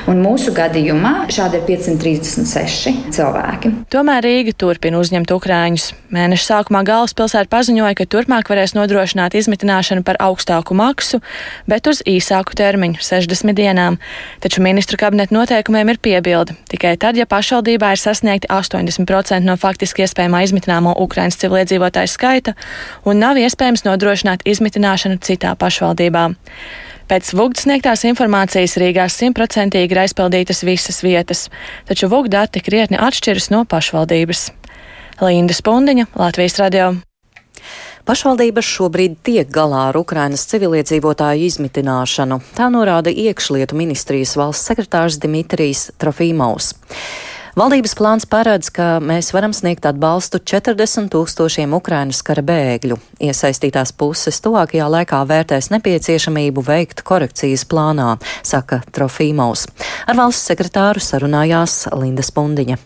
Un 0.07 0.23
mūsu 0.23 0.55
gadījumā 0.55 1.27
šādi 1.33 1.61
ir 1.61 1.67
536 1.67 3.11
cilvēki. 3.17 3.73
Tomēr 3.91 4.23
Rīga 4.27 4.55
turpina 4.55 5.01
uzņemt 5.03 5.33
Ukrāņus. 5.35 5.91
Mēneša 6.15 6.47
sākumā 6.53 6.85
galvaspilsēta 6.87 7.51
paziņoja, 7.51 7.97
ka 7.99 8.09
turpmāk 8.11 8.51
varēs 8.53 8.77
nodrošināt 8.77 9.35
izmitināšanu 9.39 10.05
par 10.07 10.21
augstāku 10.23 10.77
maksu, 10.79 11.21
bet 11.67 11.89
uz 11.91 11.96
uz 11.97 12.05
īsāku 12.07 12.57
termiņu, 12.59 13.01
60 13.01 13.57
dienām, 13.57 13.99
taču 14.45 14.63
ministru 14.65 15.01
kabineta 15.01 15.35
noteikumiem 15.35 15.95
ir 15.95 16.01
piebilde 16.03 16.57
tikai 16.71 16.97
tad, 17.01 17.17
ja 17.17 17.27
pašvaldībā 17.29 17.95
ir 17.95 18.01
sasniegti 18.01 18.51
80% 18.53 19.47
no 19.47 19.57
faktiski 19.61 20.05
iespējamā 20.05 20.43
izmitināmo 20.47 20.95
Ukraiņas 21.07 21.41
civiliedzīvotāju 21.43 22.13
skaita 22.13 22.57
un 23.05 23.23
nav 23.23 23.41
iespējams 23.41 23.87
nodrošināt 23.87 24.45
izmitināšanu 24.49 25.23
citā 25.25 25.55
pašvaldībā. 25.59 26.29
Pēc 27.07 27.29
VUGD 27.39 27.61
sniegtās 27.63 28.03
informācijas 28.09 28.75
Rīgā 28.83 29.07
simtprocentīgi 29.13 29.95
ir 29.95 30.03
aizpildītas 30.03 30.65
visas 30.67 30.99
vietas, 31.07 31.47
taču 31.87 32.11
VUGD 32.11 32.35
dati 32.35 32.63
krietni 32.67 32.99
atšķiras 32.99 33.53
no 33.55 33.63
pašvaldības. 33.71 34.49
Linda 35.23 35.55
Spundiņa, 35.55 36.11
Latvijas 36.19 36.59
radio. 36.61 36.97
Pašvaldības 38.07 38.69
šobrīd 38.71 39.17
tiek 39.27 39.49
galā 39.51 39.89
ar 39.89 39.97
Ukrainas 39.99 40.45
civiliedzīvotāju 40.47 41.49
izmitināšanu, 41.49 42.39
tā 42.55 42.69
norāda 42.71 43.11
iekšlietu 43.11 43.75
ministrijas 43.75 44.37
valsts 44.39 44.71
sekretārs 44.71 45.19
Dimitrijs 45.19 45.89
Trofīmaus. 45.99 46.71
Valdības 47.59 47.97
plāns 47.99 48.29
paredz, 48.31 48.71
ka 48.71 49.01
mēs 49.03 49.33
varam 49.35 49.51
sniegt 49.57 49.89
atbalstu 49.91 50.39
40 50.39 51.11
tūkstošiem 51.11 51.75
Ukrainas 51.75 52.23
kara 52.23 52.47
bēgļu. 52.47 53.01
Iesaistītās 53.27 53.91
puses 53.99 54.39
tuvākajā 54.45 54.87
laikā 54.93 55.25
vērtēs 55.27 55.73
nepieciešamību 55.75 56.63
veikt 56.63 57.03
korekcijas 57.03 57.67
plānā, 57.67 58.21
saka 58.47 58.85
Trofīmaus. 58.87 59.67
Ar 60.07 60.21
valsts 60.21 60.47
sekretāru 60.53 61.03
sarunājās 61.03 61.89
Linda 61.97 62.23
Spundiņa. 62.23 62.79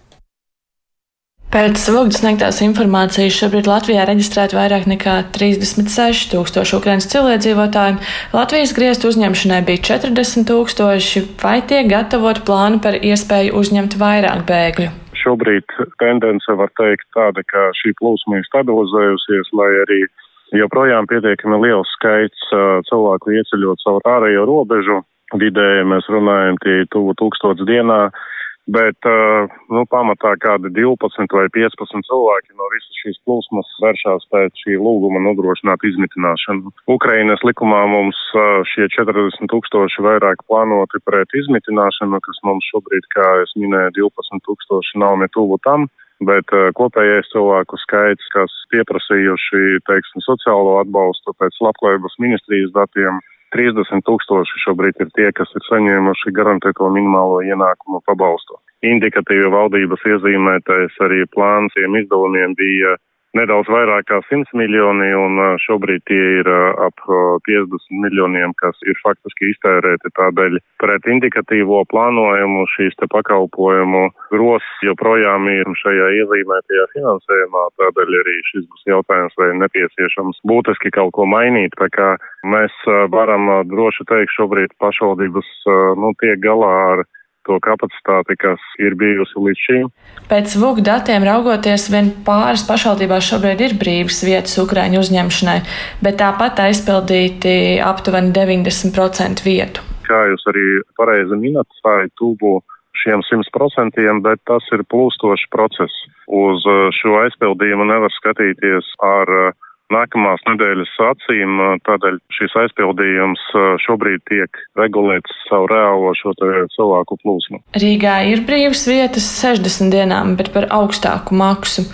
Pēc 1.50 1.82
Vogdas 1.90 2.20
sniegtās 2.20 2.60
informācijas 2.62 3.34
šobrīd 3.34 3.66
Latvijā 3.66 4.04
reģistrēta 4.06 4.54
vairāk 4.54 4.84
nekā 4.86 5.16
36 5.34 6.28
tūkstoši 6.30 6.76
Ukraiņas 6.78 7.08
cilvēdzīvotāju. 7.10 7.96
Latvijas 8.38 8.74
griestu 8.76 9.10
uzņemšanai 9.10 9.58
bija 9.66 9.82
40 9.88 10.46
tūkstoši. 10.46 11.24
Vai 11.42 11.56
tiek 11.66 11.90
gatavot 11.90 12.38
plānu 12.46 12.78
par 12.84 13.00
iespēju 13.02 13.58
uzņemt 13.58 13.98
vairāk 13.98 14.46
bēgļu? 14.46 14.92
Šobrīd 15.24 15.74
tendence 15.98 16.54
var 16.54 16.70
teikt 16.78 17.10
tāda, 17.18 17.42
ka 17.50 17.66
šī 17.82 17.96
plūsma 17.98 18.38
ir 18.38 18.46
stabilizējusies, 18.46 19.50
lai 19.58 19.70
arī 19.82 20.00
joprojām 20.54 21.10
pietiekami 21.10 21.64
liels 21.66 21.90
skaits 21.98 22.46
cilvēku 22.86 23.34
ieceļot 23.42 23.82
caur 23.82 24.06
ārējo 24.14 24.46
robežu. 24.46 25.02
Vidēji 25.34 25.82
mēs 25.90 26.06
runājam 26.14 26.62
tie 26.62 26.84
tuvu 26.94 27.18
tūkstots 27.18 27.66
dienā 27.66 28.04
bet 28.70 28.98
uh, 29.08 29.50
nu, 29.74 29.84
pamatā 29.90 30.34
kādi 30.42 30.70
12 30.76 31.34
vai 31.36 31.46
15 31.54 32.06
cilvēki 32.08 32.56
no 32.58 32.68
visas 32.74 33.00
šīs 33.02 33.18
plūsmas 33.26 33.70
vēršās 33.82 34.26
pēc 34.32 34.62
šī 34.64 34.76
lūguma 34.78 35.22
nodrošināt 35.26 35.84
izmitināšanu. 35.90 36.72
Ukrainas 36.94 37.42
likumā 37.46 37.82
mums 37.90 38.20
uh, 38.38 38.60
šie 38.72 38.88
40 38.96 39.50
tūkstoši 39.52 40.04
vairāk 40.06 40.44
plānoti 40.46 41.02
pret 41.08 41.34
izmitināšanu, 41.42 42.22
kas 42.26 42.44
mums 42.46 42.68
šobrīd, 42.72 43.08
kā 43.14 43.26
es 43.44 43.56
minēju, 43.58 43.96
12 44.04 44.46
tūkstoši 44.46 45.02
nav 45.02 45.18
ne 45.22 45.30
tuvu 45.34 45.58
tam. 45.66 45.90
Bet 46.20 46.52
uh, 46.52 46.68
kopējais 46.76 47.30
cilvēku 47.32 47.78
skaits, 47.80 48.26
kas 48.34 48.54
pieprasījuši, 48.74 49.80
teiksim, 49.88 50.20
sociālo 50.26 50.76
atbalstu 50.82 51.32
pēc 51.40 51.56
labklājības 51.64 52.18
ministrijas 52.20 52.74
datiem, 52.76 53.22
30 53.54 54.04
tūkstoši 54.06 54.62
šobrīd 54.64 55.00
ir 55.02 55.10
tie, 55.16 55.28
kas 55.34 55.50
ir 55.58 55.64
saņēmuši 55.66 56.32
garantēto 56.36 56.88
minimālo 56.94 57.40
ienākumu 57.46 58.02
pabalstu. 58.06 58.60
Indikatīvi 58.86 59.50
valdības 59.52 60.04
iezīmētais 60.08 60.98
arī 61.04 61.26
plāns 61.34 61.74
tiem 61.76 61.98
izdevumiem 62.00 62.54
bija 62.56 62.96
nedaudz 63.38 63.70
vairāk 63.70 64.08
kā 64.10 64.18
100 64.28 64.56
miljoni, 64.58 65.10
un 65.14 65.38
šobrīd 65.62 66.02
tie 66.08 66.20
ir 66.40 66.50
ap 66.82 67.02
50 67.46 68.02
miljoniem, 68.04 68.54
kas 68.60 68.78
ir 68.86 68.98
faktiski 69.04 69.52
iztērēti 69.52 70.12
tādēļ 70.18 70.58
pret 70.82 71.06
indikatīvo 71.14 71.82
plānojumu 71.92 72.66
šīs 72.74 72.98
te 73.00 73.08
pakalpojumu 73.12 74.02
gros 74.34 74.66
joprojām 74.86 75.48
ir 75.52 75.70
šajā 75.82 76.10
iezīmētajā 76.20 76.88
finansējumā, 76.96 77.64
tādēļ 77.82 78.18
arī 78.22 78.36
šis 78.50 78.66
būs 78.66 78.90
jautājums, 78.90 79.38
vai 79.40 79.52
nepieciešams 79.62 80.42
būtiski 80.50 80.94
kaut 80.96 81.14
ko 81.18 81.28
mainīt, 81.30 81.76
tā 81.78 81.90
kā 81.94 82.10
mēs 82.46 82.74
varam 83.14 83.50
droši 83.70 84.06
teikt 84.10 84.34
šobrīd 84.36 84.74
pašvaldības, 84.82 85.48
nu, 86.00 86.14
tiek 86.22 86.42
galā 86.42 86.74
ar 86.92 87.06
to 87.50 87.58
kapacitāti, 87.66 88.38
kas 88.40 88.64
ir 88.82 88.96
bijusi 88.98 89.44
līdz 89.46 89.62
šim. 89.66 89.92
Pēc 90.30 90.56
VUK 90.62 90.82
datiem 90.86 91.26
raugoties, 91.26 91.88
vien 91.92 92.12
pāris 92.26 92.64
pašvaldībās 92.68 93.26
šobrīd 93.26 93.64
ir 93.66 93.76
brīvas 93.80 94.22
vietas 94.26 94.58
Ukraiņu 94.62 95.02
uzņemšanai, 95.02 95.60
bet 96.06 96.20
tāpat 96.22 96.62
aizpildīti 96.68 97.54
aptuveni 97.84 98.34
90% 98.36 99.46
vietu. 99.46 99.86
Kā 100.06 100.24
jūs 100.30 100.46
arī 100.50 100.66
pareizi 100.98 101.38
minat, 101.38 101.80
tā 101.84 102.04
ir 102.04 102.12
tuvu 102.18 102.60
šiem 103.00 103.22
100%, 103.26 104.22
bet 104.24 104.42
tas 104.48 104.64
ir 104.74 104.84
plūstošs 104.92 105.48
process. 105.54 106.04
Uz 106.30 106.66
šo 106.98 107.16
aizpildījumu 107.24 107.86
nevar 107.88 108.12
skatīties 108.14 108.90
ar 109.06 109.30
uh, 109.34 109.68
nākamās 109.94 110.42
nedēļas 110.48 110.92
acīm, 111.10 111.60
tādēļ 111.86 112.18
šis 112.34 112.56
aizpildījums 112.62 113.42
šobrīd 113.84 114.22
tiek 114.30 114.60
regulēts 114.78 115.34
savu 115.48 115.68
reālo 115.70 116.12
šo 116.18 116.32
cilvēku 116.38 117.18
plūsmu. 117.22 117.60
Rīgā 117.80 118.16
ir 118.30 118.44
brīvas 118.46 118.86
vietas 118.88 119.26
60 119.40 119.92
dienām, 119.94 120.36
bet 120.38 120.52
par 120.54 120.68
augstāku 120.74 121.36
maksu. 121.36 121.86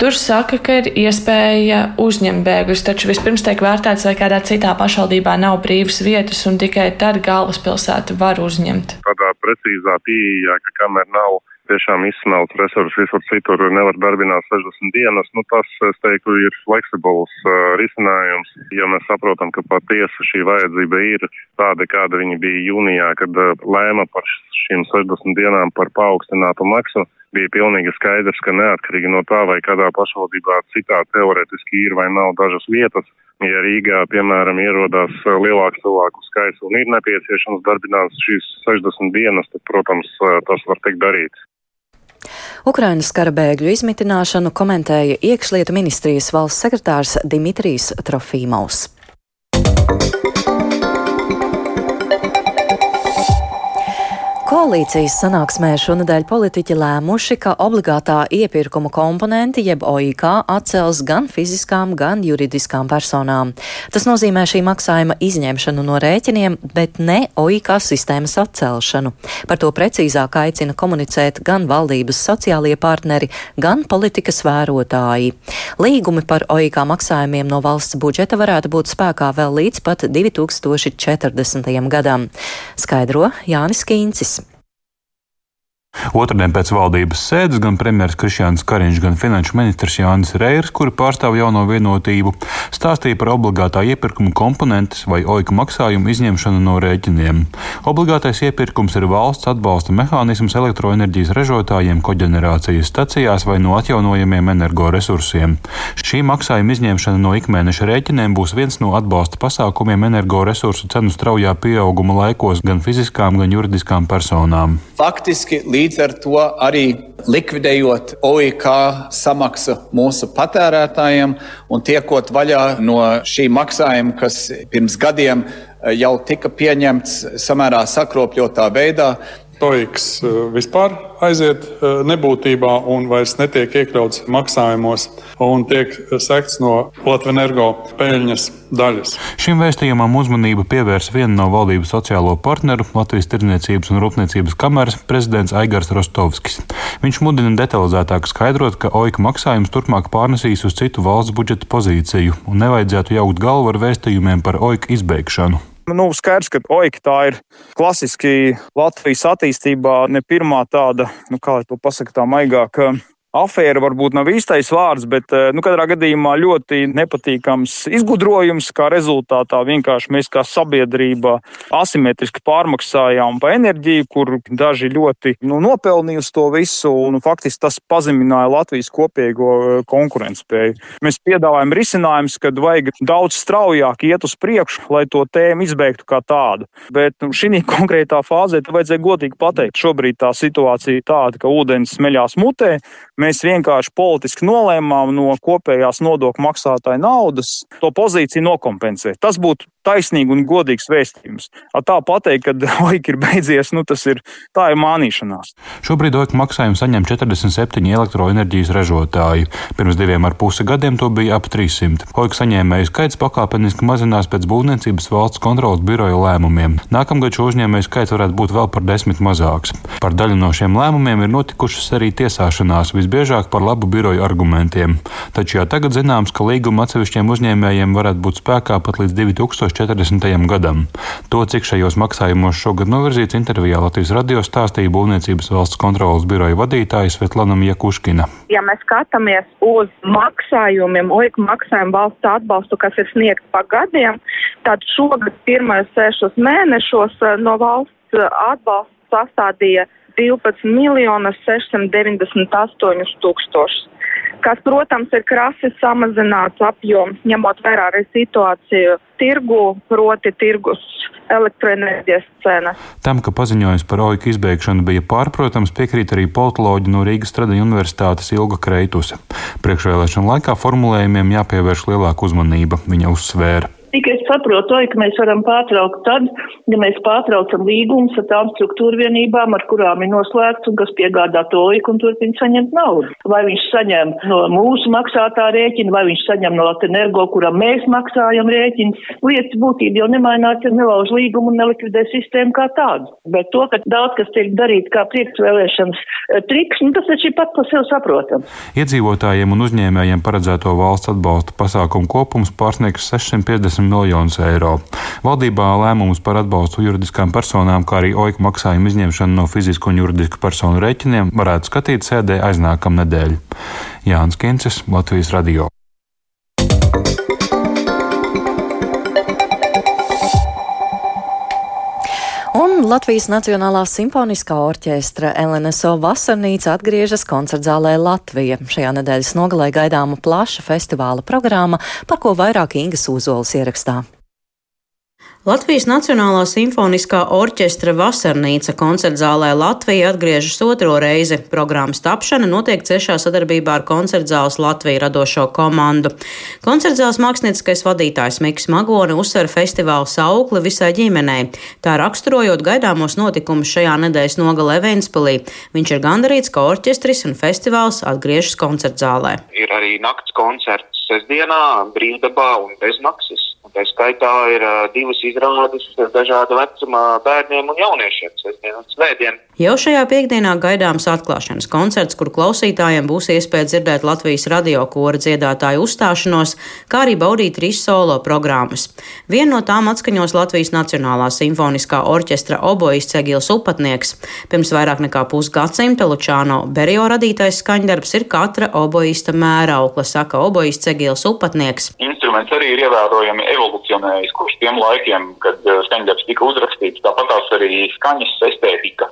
Tur 0.00 0.16
saka, 0.16 0.60
ka 0.60 0.80
ir 0.82 0.90
iespēja 1.06 1.82
uzņemt 2.02 2.44
bēgļus, 2.46 2.84
taču 2.86 3.10
vispirms 3.10 3.44
tiek 3.46 3.62
vērtēts, 3.64 4.06
vai 4.08 4.16
kādā 4.18 4.42
citā 4.44 4.74
pašvaldībā 4.78 5.36
nav 5.40 5.60
brīvas 5.64 6.02
vietas, 6.04 6.44
un 6.50 6.60
tikai 6.60 6.90
tad 7.00 7.22
galvaspilsēta 7.24 8.18
var 8.20 8.42
uzņemt. 8.42 8.98
Tādā 9.06 9.34
precīzā 9.42 9.98
pieejā, 10.06 10.58
ka 10.64 10.80
kamēr 10.82 11.08
nav 11.14 11.40
tiešām 11.70 12.06
izsmelt 12.08 12.52
resursus 12.60 12.96
visur 13.00 13.22
citur, 13.28 13.62
nevar 13.74 13.98
darbināt 14.02 14.46
60 14.52 14.94
dienas. 14.94 15.28
Nu, 15.36 15.44
tas, 15.52 15.68
es 15.88 15.98
teiktu, 16.04 16.36
ir 16.46 16.54
fleksibls 16.64 17.34
uh, 17.44 17.74
risinājums, 17.80 18.54
ja 18.76 18.88
mēs 18.92 19.04
saprotam, 19.10 19.52
ka 19.54 19.64
patiesi 19.70 20.28
šī 20.30 20.44
vajadzība 20.48 21.02
ir 21.10 21.26
tāda, 21.60 21.88
kāda 21.90 22.22
viņa 22.22 22.38
bija 22.42 22.64
jūnijā, 22.70 23.10
kad 23.20 23.42
uh, 23.42 23.52
lēma 23.76 24.06
par 24.14 24.26
šīm 24.66 24.86
60 24.92 25.38
dienām 25.38 25.74
par 25.76 25.92
paaugstinātu 25.98 26.66
maksu. 26.72 27.06
Bija 27.34 27.50
pilnīgi 27.52 27.92
skaidrs, 27.98 28.38
ka 28.46 28.54
neatkarīgi 28.54 29.10
no 29.12 29.20
tā, 29.28 29.42
vai 29.50 29.58
kādā 29.66 29.90
pašvaldībā 29.96 30.62
citā 30.72 31.02
teoretiski 31.12 31.82
ir 31.88 31.96
vai 31.98 32.06
nav 32.14 32.36
dažas 32.38 32.64
vietas, 32.72 33.08
ja 33.44 33.64
Rīgā, 33.66 34.04
piemēram, 34.12 34.60
ierodās 34.62 35.18
lielāks 35.26 35.82
cilvēku 35.82 36.24
skaits 36.30 36.62
un 36.64 36.78
ir 36.80 36.88
nepieciešams 36.94 37.64
darbināt 37.66 38.14
šīs 38.24 38.46
60 38.64 39.12
dienas, 39.16 39.50
tad, 39.52 39.64
protams, 39.68 40.08
tas 40.48 40.64
var 40.70 40.80
tikt 40.86 41.02
darīts. 41.02 41.44
Ukrainas 42.66 43.12
kara 43.14 43.30
bēgļu 43.30 43.68
izmitināšanu 43.70 44.50
komentēja 44.50 45.20
iekšlietu 45.22 45.70
ministrijas 45.76 46.32
valsts 46.34 46.64
sekretārs 46.66 47.14
Dimitrijs 47.22 47.92
Trofīmovs. 48.02 48.88
Koalīcijas 54.46 55.16
sanāksmē 55.18 55.72
šonadēļ 55.82 56.24
politiķi 56.30 56.74
lēmuši, 56.78 57.34
ka 57.42 57.56
obligātā 57.64 58.20
iepirkuma 58.30 58.92
komponenti 58.94 59.64
jeb 59.66 59.80
OIK 59.82 60.22
atcels 60.46 61.00
gan 61.02 61.26
fiziskām, 61.26 61.96
gan 61.98 62.22
juridiskām 62.22 62.86
personām. 62.86 63.50
Tas 63.90 64.06
nozīmē 64.06 64.44
šī 64.46 64.60
maksājuma 64.68 65.16
izņemšanu 65.26 65.82
no 65.88 65.98
rēķiniem, 65.98 66.60
bet 66.76 67.00
ne 67.02 67.16
OIK 67.42 67.72
sistēmas 67.82 68.36
atcelšanu. 68.44 69.16
Par 69.50 69.58
to 69.58 69.72
precīzāk 69.74 70.38
aicina 70.44 70.78
komunicēt 70.78 71.42
gan 71.42 71.66
valdības 71.66 72.22
sociālie 72.28 72.78
partneri, 72.78 73.32
gan 73.58 73.82
politikas 73.82 74.44
vērotāji. 74.46 75.34
Līgumi 75.82 76.22
par 76.22 76.46
OIK 76.54 76.84
maksājumiem 76.92 77.50
no 77.50 77.58
valsts 77.66 77.98
budžeta 77.98 78.38
varētu 78.38 78.70
būt 78.70 78.94
spēkā 78.94 79.34
vēl 79.42 79.58
līdz 79.58 79.82
pat 79.82 80.06
2040. 80.06 81.74
gadam. 81.98 82.30
Skaidro 82.78 83.32
Jānis 83.50 83.82
Kīncis. 83.82 84.35
Otradien 86.16 86.52
pēc 86.54 86.72
valdības 86.74 87.22
sēdes 87.30 87.60
gan 87.62 87.78
premjerministrs 87.80 88.20
Krišjāns 88.20 88.64
Kariņš, 88.68 89.00
gan 89.02 89.16
finanšu 89.20 89.56
ministrs 89.58 89.98
Jānis 90.00 90.34
Reirs, 90.40 90.72
kuri 90.74 90.92
pārstāv 90.94 91.36
jauno 91.38 91.64
vienotību, 91.68 92.34
stāstīja 92.74 93.18
par 93.20 93.32
obligātā 93.34 93.82
iepirkuma 93.86 94.32
komponentes 94.36 95.06
vai 95.10 95.22
oika 95.24 95.54
maksājumu 95.56 96.10
izņemšanu 96.12 96.60
no 96.62 96.76
rēķiniem. 96.82 97.44
Obligātais 97.88 98.42
iepirkums 98.46 98.96
ir 98.98 99.08
valsts 99.10 99.48
atbalsta 99.50 99.94
mehānisms 99.96 100.56
elektroenerģijas 100.58 101.32
ražotājiem 101.36 102.02
koģenerācijas 102.04 102.90
stacijās 102.92 103.46
vai 103.48 103.58
no 103.62 103.76
atjaunojamiem 103.78 104.52
energoresursiem. 104.56 105.58
Šī 105.96 106.22
maksājuma 106.26 106.76
izņemšana 106.76 107.22
no 107.22 107.34
ikmēneša 107.38 107.88
rēķiniem 107.90 108.36
būs 108.36 108.56
viens 108.58 108.80
no 108.82 108.94
atbalsta 108.98 109.40
pasākumiem 109.42 110.08
energoresursu 110.10 110.90
cenu 110.92 111.12
straujā 111.14 111.54
pieauguma 111.60 112.20
laikos 112.22 112.62
gan 112.66 112.82
fiziskām, 112.84 113.40
gan 113.40 113.52
juridiskām 113.54 114.08
personām. 114.10 114.78
Faktiski 114.96 115.62
līdz 115.66 115.85
ar 116.02 116.12
to 116.22 116.40
arī 116.62 116.86
likvidējot 117.30 118.16
OIK 118.26 118.66
samaksu 119.14 119.76
mūsu 119.96 120.28
patērētājiem 120.34 121.36
un 121.70 121.84
tiekot 121.86 122.32
vaļā 122.34 122.64
no 122.82 122.98
šī 123.26 123.46
maksājuma, 123.52 124.16
kas 124.18 124.40
pirms 124.70 124.98
gadiem 125.00 125.44
jau 125.94 126.12
tika 126.26 126.50
pieņemts 126.50 127.38
samērā 127.42 127.84
sakropļotā 127.90 128.66
veidā, 128.74 129.12
Toiks 129.60 130.20
eh, 130.20 130.32
vispār 130.52 130.92
aiziet 131.24 131.64
eh, 131.64 132.02
nebūtībā 132.06 132.72
un 132.92 133.08
vairs 133.08 133.36
netiek 133.40 133.72
iekļauts 133.82 134.26
maksājumos 134.32 135.08
un 135.42 135.64
tiek 135.68 135.94
sekts 136.20 136.60
no 136.60 136.90
Latvijas 137.06 137.32
energo 137.32 137.68
peļņas 137.96 138.44
daļas. 138.76 139.14
Šim 139.40 139.62
vēstījumam 139.62 140.14
uzmanību 140.20 140.66
pievērs 140.68 141.08
viena 141.14 141.32
no 141.38 141.46
valdības 141.52 141.94
sociālo 141.94 142.34
partneru 142.42 142.84
Latvijas 142.94 143.30
Tirdzniecības 143.32 143.92
un 143.94 144.02
Rūpniecības 144.04 144.56
kameras 144.60 144.98
prezidents 145.08 145.54
Aigars 145.56 145.92
Rostovskis. 145.94 146.60
Viņš 147.04 147.22
mudina 147.24 147.54
detalizētāk 147.58 148.28
skaidrot, 148.28 148.76
ka 148.82 148.92
OIK 148.92 149.20
maksājums 149.24 149.72
turpmāk 149.72 150.10
pārnesīs 150.12 150.66
uz 150.68 150.76
citu 150.76 151.04
valsts 151.06 151.36
budžeta 151.36 151.68
pozīciju 151.70 152.36
un 152.44 152.60
nevajadzētu 152.64 153.16
jaukt 153.16 153.40
galvu 153.42 153.72
ar 153.72 153.80
vēstījumiem 153.86 154.44
par 154.44 154.60
OIK 154.60 154.90
izbeigšanu. 154.98 155.62
Nu, 155.86 156.08
skaidrs, 156.10 156.48
ka 156.50 156.58
oika 156.74 156.98
tā 156.98 157.16
ir 157.28 157.36
klasiski 157.78 158.56
Latvijas 158.74 159.22
attīstībā 159.30 160.08
ne 160.10 160.18
pirmā 160.18 160.64
tāda, 160.66 161.06
nu, 161.30 161.38
kā 161.38 161.60
to 161.62 161.78
pasaka 161.78 162.10
tā 162.16 162.24
maigāk, 162.26 162.80
afēra 163.42 163.82
varbūt 163.84 164.16
nav 164.16 164.28
īstais 164.30 164.70
vārds, 164.72 165.06
bet 165.10 165.32
eh, 165.34 165.50
nu, 165.56 165.62
katrā 165.64 165.86
gadījumā 165.92 166.36
ļoti 166.40 166.86
nepatīkams 166.96 167.74
izgudrojums, 167.96 168.70
kā 168.76 168.88
rezultātā 168.92 169.62
vienkārši 169.66 170.12
mēs 170.16 170.30
kā 170.32 170.44
sabiedrība 170.46 171.38
asimetriski 171.74 172.42
pārmaksājām 172.46 173.40
pa 173.42 173.54
enerģiju, 173.56 174.06
kur 174.12 174.36
daži 174.46 174.90
ļoti 174.92 175.36
nu, 175.46 175.60
nopelnīja 175.64 176.22
uz 176.22 176.30
to 176.34 176.48
visu, 176.54 176.92
un 177.08 177.20
faktiski 177.24 177.64
tas 177.66 177.80
pazemināja 177.80 178.52
Latvijas 178.52 178.92
kopīgo 178.94 179.52
eh, 179.56 179.82
konkurētspēju. 179.90 180.76
Mēs 181.06 181.20
piedāvājam 181.26 181.74
risinājumus, 181.76 182.38
kad 182.42 182.58
vajag 182.62 182.92
daudz 183.00 183.38
straujāk 183.40 184.06
iet 184.08 184.26
uz 184.26 184.36
priekšu, 184.40 184.86
lai 184.94 185.06
to 185.10 185.24
tēmu 185.30 185.66
izbeigtu 185.66 186.06
kā 186.08 186.22
tādu. 186.24 186.68
Bet 186.94 187.16
nu, 187.24 187.32
šī 187.36 187.62
konkrētā 187.66 188.22
fāzē 188.26 188.62
vajadzēja 188.66 189.02
godīgi 189.02 189.38
pateikt, 189.40 189.78
šobrīd 189.80 190.18
tā 190.20 190.32
situācija 190.36 190.98
ir 190.98 191.04
tāda, 191.06 191.40
ka 191.40 191.50
ūdens 191.50 191.96
smeļās 191.96 192.36
mutē. 192.40 192.76
Mēs 193.20 193.40
vienkārši 193.46 193.94
politiski 193.96 194.44
nolēmām 194.44 195.14
no 195.16 195.30
kopējās 195.40 196.02
nodokļu 196.04 196.44
maksātāja 196.44 197.00
naudas 197.00 197.62
to 197.80 197.88
pozīciju 197.96 198.44
nokompensēt. 198.44 199.16
Tas 199.22 199.40
būtu 199.40 199.70
taisnīgi 199.86 200.34
un 200.34 200.42
godīgs 200.48 200.88
vēstījums. 200.90 201.48
Ar 201.76 201.84
tā 201.86 201.96
pateikt, 202.04 202.48
ka 202.48 202.72
oika 202.86 203.10
ir 203.12 203.20
beidzies, 203.22 203.72
nu, 203.76 203.84
tas 203.86 204.02
ir, 204.10 204.22
tā 204.56 204.70
ir 204.72 204.80
mānīšanās. 204.82 205.54
Šobrīd 205.86 206.18
oika 206.18 206.38
maksājumu 206.38 206.78
saņem 206.78 207.06
47 207.08 207.86
elektroenerģijas 207.94 208.72
ražotāji. 208.74 209.48
Pirms 209.78 209.98
diviem 209.98 210.26
ar 210.26 210.36
pusi 210.38 210.66
gadiem 210.66 210.98
to 211.00 211.08
bija 211.14 211.38
ap 211.38 211.48
300. 211.52 212.10
Oika 212.18 212.40
saņēmēju 212.40 212.90
skaits 212.90 213.20
pakāpeniski 213.20 213.86
mazinās 213.86 214.30
pēc 214.32 214.48
būvniecības 214.50 215.10
valsts 215.12 215.42
kontrolas 215.42 215.84
biroja 215.86 216.18
lēmumiem. 216.18 216.80
Nākamgad 216.94 217.36
šo 217.36 217.48
uzņēmēju 217.52 217.86
skaits 217.86 218.14
varētu 218.14 218.36
būt 218.38 218.54
vēl 218.56 218.70
par 218.74 218.86
desmit 218.86 219.22
mazāks. 219.22 219.74
Par 220.02 220.16
daļu 220.18 220.38
no 220.40 220.50
šiem 220.56 220.76
lēmumiem 220.78 221.24
ir 221.24 221.32
notikušas 221.32 221.92
arī 221.98 222.10
tiesāšanās, 222.16 222.94
visbiežāk 223.06 223.48
par 223.54 223.62
labu 223.62 223.86
biroju 223.88 224.26
argumentiem. 224.26 224.98
Taču 225.32 225.62
jau 225.62 225.66
tagad 225.70 225.96
zināms, 225.96 226.34
ka 226.34 226.44
līguma 226.44 226.84
atsevišķiem 226.84 227.30
uzņēmējiem 227.32 227.96
varētu 227.96 228.22
būt 228.26 228.44
spēkā 228.44 228.82
pat 228.82 229.00
līdz 229.00 229.16
2000. 229.22 229.46
2040. 229.46 230.46
gadam. 230.46 230.86
To, 231.30 231.44
cik 231.46 231.66
šajos 231.66 231.96
maksājumos 232.00 232.58
šogad 232.58 232.90
novirzīts, 232.90 233.36
intervijā 233.38 233.80
Latvijas 233.82 234.12
radio 234.16 234.42
stāstīja 234.44 234.92
Būvniecības 234.92 235.50
valsts 235.52 235.80
kontrolas 235.80 236.26
biroja 236.28 236.56
vadītāja 236.58 237.12
Svetlana 237.12 237.56
Jakuškina. 237.66 238.26
Ja 238.52 238.62
mēs 238.64 238.82
skatāmies 238.84 239.46
uz 239.64 239.90
maksājumiem, 240.02 241.12
OIK 241.12 241.38
maksājumu 241.42 241.94
valsts 241.96 242.30
atbalstu, 242.30 242.78
kas 242.80 242.96
ir 243.00 243.08
sniegts 243.12 243.46
pa 243.54 243.62
gadiem, 243.70 244.20
tad 244.68 244.84
šogad 244.96 245.34
pirmajos 245.48 245.90
sešos 245.96 246.36
mēnešos 246.36 247.16
eh, 247.22 247.36
no 247.42 247.56
valsts 247.62 248.18
eh, 248.18 248.28
atbalsta 248.50 248.94
sastādīja 249.12 249.86
12 250.20 250.64
miljonus 250.64 251.38
698 251.48 253.20
tūkstošus 253.24 253.84
kas, 254.46 254.60
protams, 254.64 255.10
ir 255.16 255.24
krasi 255.26 255.72
samazināts 255.80 256.62
apjoms, 256.62 257.18
ņemot 257.26 257.62
vērā 257.64 257.90
arī 257.90 258.04
situāciju 258.14 258.98
tirgu, 259.20 259.62
proti 259.90 260.32
tirgus 260.38 260.82
elektroenerģijas 261.32 262.26
cenas. 262.44 262.82
Tam, 263.02 263.18
ka 263.24 263.32
paziņojums 263.34 263.86
par 263.90 264.04
OIK 264.04 264.28
izbeigšanu 264.30 264.86
bija 264.86 265.02
pārprotams, 265.02 265.74
piekrīt 265.74 266.14
arī 266.14 266.28
politoloģi 266.30 266.92
no 266.94 267.02
Rīgas 267.06 267.34
Tradiņu 267.34 267.66
universitātes 267.66 268.30
Ilga 268.36 268.60
Kreituse. 268.62 269.18
Priekšvēlēšana 269.66 270.36
laikā 270.36 270.54
formulējumiem 270.62 271.34
jāpievērš 271.40 271.88
lielāka 271.90 272.28
uzmanība, 272.28 272.78
viņa 272.86 273.10
uzsvēra. 273.16 273.75
Tikai 273.94 274.16
es 274.16 274.24
saprotu, 274.26 274.76
ka 274.90 274.98
mēs 274.98 275.16
varam 275.20 275.42
pārtraukt 275.46 276.02
tad, 276.06 276.26
ja 276.70 276.78
mēs 276.80 276.98
pārtraucam 277.06 277.62
līgumus 277.68 278.16
ar 278.18 278.26
tām 278.30 278.50
struktūra 278.56 278.98
vienībām, 279.04 279.54
ar 279.54 279.64
kurām 279.70 280.02
ir 280.02 280.10
noslēgts 280.10 280.68
un 280.70 280.76
kas 280.80 280.90
piegādā 280.98 281.44
to 281.52 281.62
oiku 281.70 281.94
un 281.94 282.00
turpina 282.02 282.34
saņemt 282.40 282.74
naudu. 282.76 283.12
Vai 283.30 283.44
viņš 283.46 283.66
saņem 283.72 284.14
no 284.30 284.40
mūsu 284.52 284.90
maksātā 284.92 285.48
rēķina, 285.54 285.94
vai 285.94 286.04
viņš 286.10 286.24
saņem 286.26 286.58
no 286.58 286.66
Latenergo, 286.66 287.28
kuram 287.34 287.58
mēs 287.62 287.86
maksājam 287.92 288.50
rēķinu. 288.50 289.06
Lietas 289.26 289.56
būtība 289.62 290.02
jau 290.02 290.10
nemainās, 290.12 290.60
ja 290.66 290.74
nelauž 290.74 291.14
līgumu 291.14 291.54
un 291.54 291.60
nelikvidē 291.62 292.06
sistēmu 292.10 292.54
kā 292.58 292.66
tādu. 292.76 293.14
Bet 293.32 293.52
to, 293.54 293.64
ka 293.70 293.80
daudz 293.86 294.18
kas 294.18 294.32
tiek 294.34 294.52
darīt 294.58 294.90
kā 294.94 295.06
priekšvēlēšanas 295.14 296.02
eh, 296.02 296.42
triks, 296.50 296.82
nu 296.82 296.92
tas 296.96 297.06
taču 297.08 297.30
ir 297.30 297.36
pat 297.38 297.54
par 297.54 297.70
sevi 297.70 297.86
saprotams. 297.92 298.60
Iedzīvotājiem 298.78 299.54
un 299.54 299.66
uzņēmējiem 299.68 300.26
paredzēto 300.26 300.74
valsts 300.78 301.14
atbalsta 301.14 301.54
pasākumu 301.58 302.10
kopums 302.10 302.52
pārsniegs 302.58 303.06
650 303.14 303.85
miljonus 303.90 304.38
eiro. 304.42 304.76
Valdībā 305.26 305.68
lēmumus 305.82 306.22
par 306.24 306.40
atbalstu 306.42 306.84
juridiskām 306.86 307.32
personām, 307.34 307.86
kā 307.86 308.00
arī 308.00 308.12
oika 308.14 308.42
maksājumu 308.46 308.92
izņemšanu 308.92 309.40
no 309.40 309.46
fizisku 309.50 309.92
un 309.92 310.02
juridisku 310.02 310.42
personu 310.42 310.82
rēķiniem 310.82 311.32
varētu 311.36 311.72
skatīt 311.72 312.08
sēdē 312.08 312.42
aiznākam 312.50 312.98
nedēļ. 313.02 313.38
Jānis 314.06 314.38
Kincis, 314.40 314.84
Latvijas 314.90 315.34
Radio. 315.34 315.75
Un 322.86 322.92
Latvijas 322.92 323.24
Nacionālā 323.26 323.80
simfoniskā 323.90 324.54
orķestra 324.62 325.32
LNSO 325.42 325.96
vasarnīca 326.04 326.76
atgriežas 326.76 327.26
koncertzālē 327.26 327.96
Latvija. 327.98 328.60
Šajā 328.62 328.92
nedēļas 329.00 329.34
nogalē 329.34 329.72
gaidāma 329.74 330.14
plaša 330.22 330.62
festivāla 330.62 331.26
programma, 331.26 331.82
par 332.06 332.22
ko 332.22 332.38
vairāk 332.38 332.78
Ingas 332.78 333.08
Uzols 333.10 333.56
ierakstā. 333.58 334.04
Latvijas 335.46 335.84
Nacionālā 335.86 336.40
simfoniskā 336.50 337.20
orķestra 337.30 337.92
vasarnīca 337.94 338.72
koncertzālē 338.74 339.52
Latvija 339.54 340.08
atgriežas 340.10 340.56
otro 340.66 340.96
reizi. 340.98 341.38
Programmas 341.52 342.02
tapšana 342.02 342.48
notiek 342.50 342.82
ciešā 342.88 343.14
sadarbībā 343.22 343.76
ar 343.78 343.84
koncertzāles 343.86 344.58
Latviju 344.58 345.04
radošo 345.04 345.44
komandu. 345.54 346.10
Koncertzāles 346.66 347.20
mākslinieckais 347.22 347.84
vadītājs 347.86 348.40
Miks 348.42 348.66
Magoni 348.74 349.14
uzsver 349.14 349.46
festivālu 349.46 350.10
saukli 350.10 350.64
visai 350.66 350.90
ģimenei, 350.98 351.52
tā 351.78 351.94
raksturojot 352.02 352.66
gaidāmos 352.66 353.14
notikumus 353.14 353.70
šajā 353.70 353.94
nedēļas 354.02 354.40
nogalē 354.42 354.80
Ventspilī. 354.82 355.36
Viņš 355.78 355.94
ir 355.94 356.02
gandarīts, 356.10 356.50
ka 356.50 356.66
orķestris 356.72 357.22
un 357.30 357.38
festivāls 357.38 358.02
atgriežas 358.02 358.58
koncertzālē. 358.58 359.36
Ir 359.54 359.70
arī 359.78 360.00
nakts 360.02 360.34
koncerts 360.34 361.06
sestdienā, 361.06 361.86
brīvdabā 361.94 362.56
un 362.66 362.74
bezmaksas. 362.82 363.52
Tā 363.76 363.82
skaitā 363.84 364.30
ir 364.54 364.62
uh, 364.64 364.86
divas 364.94 365.18
izrādes 365.20 365.84
dažāda 366.14 366.56
vecuma 366.56 367.18
bērniem 367.20 367.68
un 367.68 367.76
jauniešiem, 367.76 368.32
sestdien 368.40 368.78
un 368.78 368.86
svētdien. 368.88 369.36
Jau 369.60 369.74
šajā 369.76 370.00
piekdienā 370.08 370.54
gaidāms 370.60 371.04
atklāšanas 371.12 371.68
koncerts, 371.68 372.16
kur 372.16 372.30
klausītājiem 372.32 373.04
būs 373.08 373.28
iespēja 373.34 373.68
dzirdēt 373.68 374.06
Latvijas 374.08 374.46
radio 374.48 374.86
kora 374.88 375.20
dziedātāju 375.20 375.84
uzstāšanos, 375.84 376.54
kā 376.88 377.02
arī 377.04 377.18
baudīt 377.20 377.58
trīs 377.60 377.82
solo 377.84 378.16
programmas. 378.24 378.88
Vienu 379.28 379.58
no 379.58 379.60
tām 379.60 379.92
atskaņos 379.92 380.32
Latvijas 380.38 380.72
Nacionālā 380.72 381.28
simfoniskā 381.28 382.00
orķestra 382.08 382.62
obojists 382.64 383.20
Egils 383.20 383.52
Upatnieks. 383.52 384.16
Pirms 384.52 384.72
vairāk 384.72 385.04
nekā 385.04 385.26
pusgadsimta 385.28 386.08
Lučāno 386.08 386.62
Berio 386.64 387.04
radītais 387.12 387.60
skaņdarbs 387.60 388.16
ir 388.16 388.28
katra 388.32 388.72
obojista 388.72 389.36
mēraukla, 389.36 390.08
saka 390.16 390.40
obojists 390.48 390.96
Egils 390.96 391.28
Upatnieks. 391.28 391.92
Instruments 392.36 392.52
arī 392.52 392.74
ir 392.74 392.80
ievērojami 392.84 393.44
evolucionējis 393.48 394.32
kopš 394.36 394.56
tiem 394.60 394.76
laikiem, 394.76 395.28
kad 395.40 395.56
eh, 395.64 395.78
skaņdarbs 395.88 396.26
tika 396.28 396.44
uzrakstīts. 396.44 397.00
Tāpat 397.00 397.30
tās 397.30 397.48
arī 397.56 397.86
skaņas 397.94 398.34
estētika 398.50 399.08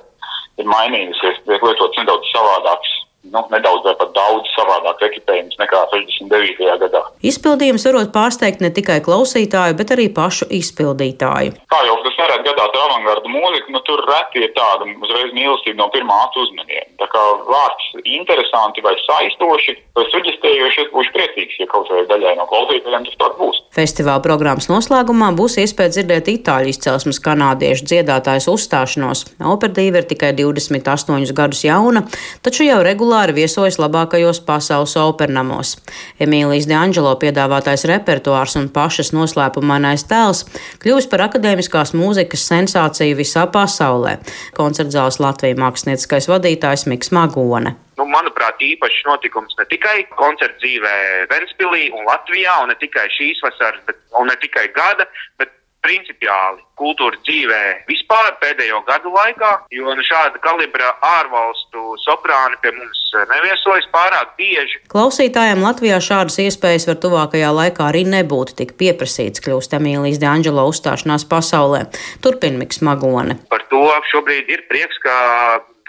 ir 0.61 0.69
mainījusies, 0.69 1.41
tiek 1.47 1.65
lietots 1.65 1.97
nedaudz 1.97 2.29
savādāks 2.29 2.91
nu, 3.33 3.41
nedaudz 3.51 3.85
vai 3.87 3.95
pat 3.99 4.11
daudz 4.15 4.49
savādāk 4.55 5.03
ekipējums 5.09 5.57
nekā 5.61 5.81
69. 5.93 6.77
gadā. 6.83 7.01
Izpildījums 7.25 7.85
varot 7.87 8.11
pārsteigt 8.15 8.61
ne 8.63 8.71
tikai 8.73 8.99
klausītāju, 9.05 9.77
bet 9.79 9.93
arī 9.95 10.07
pašu 10.13 10.47
izpildītāju. 10.59 11.55
Kā 11.71 11.81
jau 11.87 11.97
tas 12.05 12.19
nereti 12.21 12.47
gadās 12.49 12.75
ar 12.75 12.85
avangardu 12.85 13.31
mūziku, 13.33 13.73
nu, 13.75 13.81
tur 13.87 14.03
reti 14.09 14.43
ir 14.45 14.53
tāda 14.57 14.87
uzreiz 14.93 15.33
mīlestība 15.35 15.81
no 15.81 15.89
pirmā 15.93 16.19
atu 16.27 16.45
uzmaniena. 16.45 16.87
Tā 17.01 17.09
kā 17.11 17.23
vārds 17.49 17.89
interesanti 18.03 18.83
vai 18.85 18.95
saistoši 19.01 19.77
vai 19.97 20.05
suģistējoši, 20.11 20.85
es 20.85 20.93
būšu 20.93 21.15
priecīgs, 21.15 21.59
ja 21.61 21.69
kaut 21.71 21.89
vai 21.91 22.05
daļai 22.09 22.35
no 22.39 22.47
klausītājiem 22.51 23.07
tas 23.09 23.19
tāds 23.21 23.39
būs. 23.41 23.61
Festivāla 23.75 24.23
programmas 24.23 24.69
noslēgumā 24.71 25.33
būs 25.35 25.57
iespēja 25.63 25.97
dzirdēt 25.97 26.29
itāļu 26.31 26.71
izcelsmes 26.71 27.19
kanādiešu 27.23 27.89
dziedātājs 27.89 28.47
uzstāšanos. 28.51 29.25
Operdīva 29.55 30.03
ir 30.03 30.07
tikai 30.07 30.31
28 30.37 31.35
gadus 31.35 31.65
jauna, 31.67 32.05
taču 32.45 32.67
jau 32.67 32.79
regulāri 32.85 33.14
regulāri 33.15 33.35
viesojas 33.35 33.77
labākajos 33.79 34.41
pasaules 34.43 34.95
opernamos. 34.99 35.77
Emīlijas 36.19 36.67
D'Angelo 36.67 37.15
piedāvātais 37.15 37.85
repertuārs 37.87 38.57
un 38.59 38.67
pašas 38.69 39.13
noslēpumainais 39.15 40.03
tēls 40.09 40.43
kļuvis 40.83 41.07
par 41.07 41.29
akadēmiskās 41.29 41.93
mūzikas 41.95 42.43
sensāciju 42.49 43.15
visā 43.15 43.47
pasaulē. 43.47 44.19
Koncertzāles 44.57 45.19
Latvijas 45.19 45.59
mākslinieckais 45.59 46.27
vadītājs 46.27 46.87
Miks 46.91 47.11
Magone 47.11 47.77
nu, 47.95 48.03
manuprāt, 48.11 48.59
īpašs 48.59 49.05
notikums 49.07 49.55
ne 49.55 49.63
tikai 49.71 50.01
koncerta 50.19 50.59
dzīvē 50.59 50.95
Ventspīlī 51.31 51.85
un 51.95 52.03
Latvijā, 52.03 52.57
un 52.63 52.73
ne 52.73 52.75
tikai 52.75 53.05
šīs 53.15 53.39
vasaras, 53.45 53.79
bet, 53.87 54.01
ne 54.27 54.35
tikai 54.41 54.65
gada, 54.75 55.07
bet 55.39 55.53
principiāli 55.85 56.63
kultūras 56.79 57.21
dzīvē 57.23 57.61
vispār 57.87 58.33
pēdējo 58.41 58.81
gadu 58.87 59.13
laikā, 59.13 59.51
jo 59.71 59.93
nu, 59.95 60.03
šāda 60.05 60.41
kalibra 60.43 60.91
ārvalstu 61.05 61.95
soprāni 62.03 62.59
pie 62.63 62.73
mums 62.75 63.03
neviesojas 63.31 63.87
pārāk 63.93 64.33
bieži. 64.39 64.81
Klausītājiem 64.91 65.63
Latvijā 65.63 66.01
šādas 66.03 66.39
iespējas 66.43 66.89
var 66.89 66.99
tuvākajā 67.05 67.53
laikā 67.55 67.91
arī 67.91 68.03
nebūt 68.09 68.57
tik 68.59 68.75
pieprasīts, 68.81 69.43
kļūst 69.45 69.77
Emīlijas 69.79 70.19
D'Angelo 70.23 70.67
uzstāšanās 70.71 71.27
pasaulē. 71.31 71.85
Turpin 72.25 72.59
Miks 72.59 72.83
Magone. 72.83 73.39
Par 73.51 73.63
to 73.71 73.85
šobrīd 74.11 74.51
ir 74.51 74.67
prieks, 74.71 74.99
ka 75.05 75.15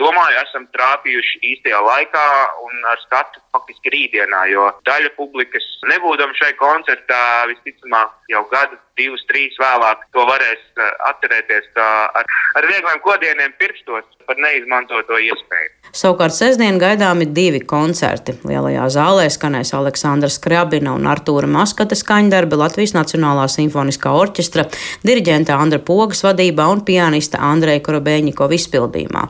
domāju, 0.00 0.40
esam 0.42 0.66
trāpījuši 0.76 1.40
īstajā 1.52 1.80
laikā 1.82 2.24
un 2.64 2.88
ar 2.90 3.00
skatu 3.04 3.40
faktiski 3.54 3.92
rītdienā, 3.94 4.42
jo 4.52 4.68
daļa 4.88 5.12
publikas 5.16 5.66
nebūdam 5.90 6.34
šai 6.36 6.52
koncertā 6.60 7.20
visticamāk 7.52 8.12
jau 8.32 8.42
gadu, 8.50 8.78
divus, 8.98 9.22
trīs 9.30 9.56
vēlāk 9.60 10.06
to 10.14 10.24
varēs 10.26 10.62
eh, 10.80 10.92
atcerēties 11.10 11.70
ar, 11.82 12.26
ar 12.58 12.68
viegliem 12.70 13.02
kodieniem 13.04 13.54
pirkstos 13.60 14.06
par 14.26 14.38
neizmantoto 14.42 15.18
iespēju. 15.22 15.72
Savukārt 15.96 16.34
sestdien 16.34 16.80
gaidāmi 16.80 17.28
divi 17.30 17.60
koncerti. 17.64 18.34
Lielajā 18.46 18.88
zālē 18.92 19.26
skanēs 19.32 19.70
Aleksandra 19.76 20.28
Skrabina 20.32 20.96
un 20.96 21.06
Artūra 21.08 21.48
Maskata 21.50 21.96
skaņdarbi 21.96 22.58
Latvijas 22.58 22.92
Nacionālā 22.96 23.46
simfoniskā 23.52 24.10
orķestra, 24.16 24.66
diriģenta 25.06 25.56
Andra 25.56 25.78
Pogas 25.78 26.24
vadībā 26.26 26.66
un 26.72 26.82
pianista 26.88 27.40
Andreja 27.46 27.84
Korobēņikova 27.86 28.58
izpildījumā. 28.58 29.22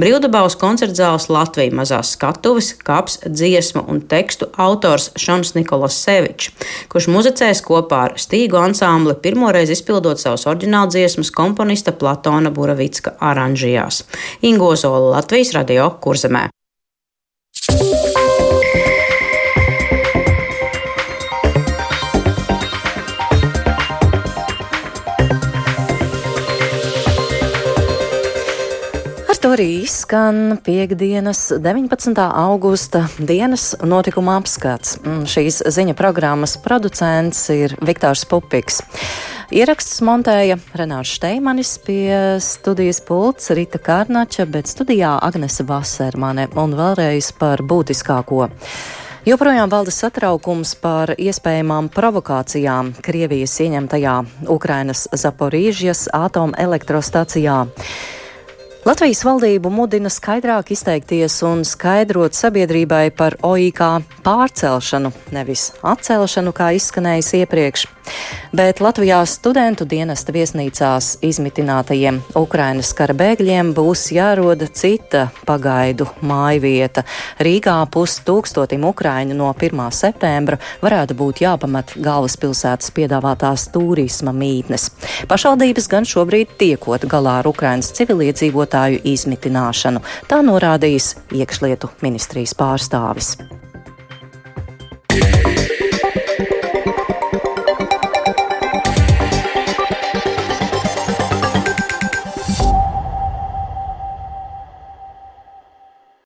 Brīvdabā 0.00 0.44
uz 0.46 0.56
koncertzāles 0.60 1.28
Latvija 1.32 1.74
mazās 1.74 2.14
skatuves, 2.14 2.72
kaps, 2.86 3.18
dziesmu 3.26 3.84
un 3.90 4.00
tekstu 4.08 4.48
autors 4.60 5.10
Šons 5.20 5.56
Nikolas 5.58 5.98
Sevičs, 6.06 6.54
kurš 6.92 7.10
muzicēs 7.10 7.64
kopā 7.66 8.04
ar 8.08 8.16
Stīgu 8.44 8.58
ansambli 8.60 9.14
pirmoreiz 9.24 9.70
izpildot 9.72 10.20
savus 10.20 10.42
oriģināldziesmas 10.50 11.30
komponista 11.32 11.94
Platona 11.96 12.50
Buravicka 12.52 13.14
aranžijās. 13.16 14.02
Ingo 14.44 14.74
Zola 14.76 15.14
Latvijas 15.14 15.54
radio 15.56 15.86
kurzemē. 16.04 16.50
Arī 29.54 29.82
izskan 29.84 30.56
piekdienas 30.64 31.52
19. 31.62 32.18
augusta 32.34 33.04
dienas 33.18 33.74
notikuma 33.82 34.34
apskats. 34.40 34.96
Mm, 34.98 35.28
šīs 35.30 35.60
ziņa 35.70 35.94
programmas 35.94 36.56
producents 36.58 37.44
ir 37.54 37.76
Viktors 37.86 38.24
Pupiks. 38.26 38.80
Ieraksts 39.54 40.02
montēja 40.02 40.56
Renārs 40.74 41.12
Šteimanis 41.14 41.76
pie 41.86 42.40
studijas 42.42 42.98
pults 43.06 43.52
Rita 43.54 43.78
Kārnača, 43.78 44.48
bet 44.50 44.66
studijā 44.66 45.12
Agnese 45.22 45.62
Vasermane 45.68 46.48
un 46.58 46.74
vēlreiz 46.74 47.30
par 47.38 47.62
būtiskāko. 47.62 48.48
Joprojām 49.28 49.70
valda 49.70 49.94
satraukums 49.94 50.74
par 50.82 51.14
iespējamām 51.14 51.92
provokācijām 51.94 52.90
Krievijas 53.06 53.54
ieņemtajā 53.62 54.18
Ukrainas 54.58 55.06
Zaporīžas 55.14 56.08
atomelektrostacijā. 56.10 57.62
Latvijas 58.84 59.22
valdību 59.24 59.70
mudina 59.72 60.10
skaidrāk 60.12 60.68
izteikties 60.74 61.38
un 61.48 61.62
skaidrot 61.64 62.36
sabiedrībai 62.36 63.06
par 63.16 63.38
OIK 63.40 63.80
pārcelšanu, 64.26 65.08
nevis 65.32 65.70
atcelšanu, 65.80 66.52
kā 66.52 66.66
izskanējis 66.76 67.30
iepriekš. 67.38 67.86
Bet 68.54 68.80
Latvijā 68.80 69.18
studentu 69.26 69.86
dienesta 69.88 70.32
viesnīcās 70.32 71.18
izmitinātajiem 71.24 72.20
Ukrainas 72.38 72.92
kara 72.94 73.16
bēgļiem 73.18 73.72
būs 73.74 74.06
jāroda 74.14 74.68
cita 74.70 75.24
pagaidu 75.46 76.06
mājvieta. 76.22 77.02
Rīgā 77.42 77.76
pustūkstotim 77.94 78.84
Ukraiņu 78.90 79.34
no 79.38 79.50
1. 79.54 79.82
septembra 79.96 80.60
varētu 80.84 81.16
būt 81.18 81.42
jāpamat 81.44 81.96
galvaspilsētas 82.04 82.92
piedāvātās 82.94 83.66
turisma 83.74 84.34
mītnes. 84.36 84.90
Pašvaldības 85.30 85.90
gan 85.90 86.06
šobrīd 86.06 86.54
tiekot 86.60 87.08
galā 87.10 87.40
ar 87.42 87.50
Ukrainas 87.50 87.90
civiliedzīvotāju 87.98 89.02
izmitināšanu. 89.14 90.04
Tā 90.30 90.40
norādījis 90.46 91.14
iekšlietu 91.34 91.90
ministrijas 92.04 92.54
pārstāvis. 92.58 93.34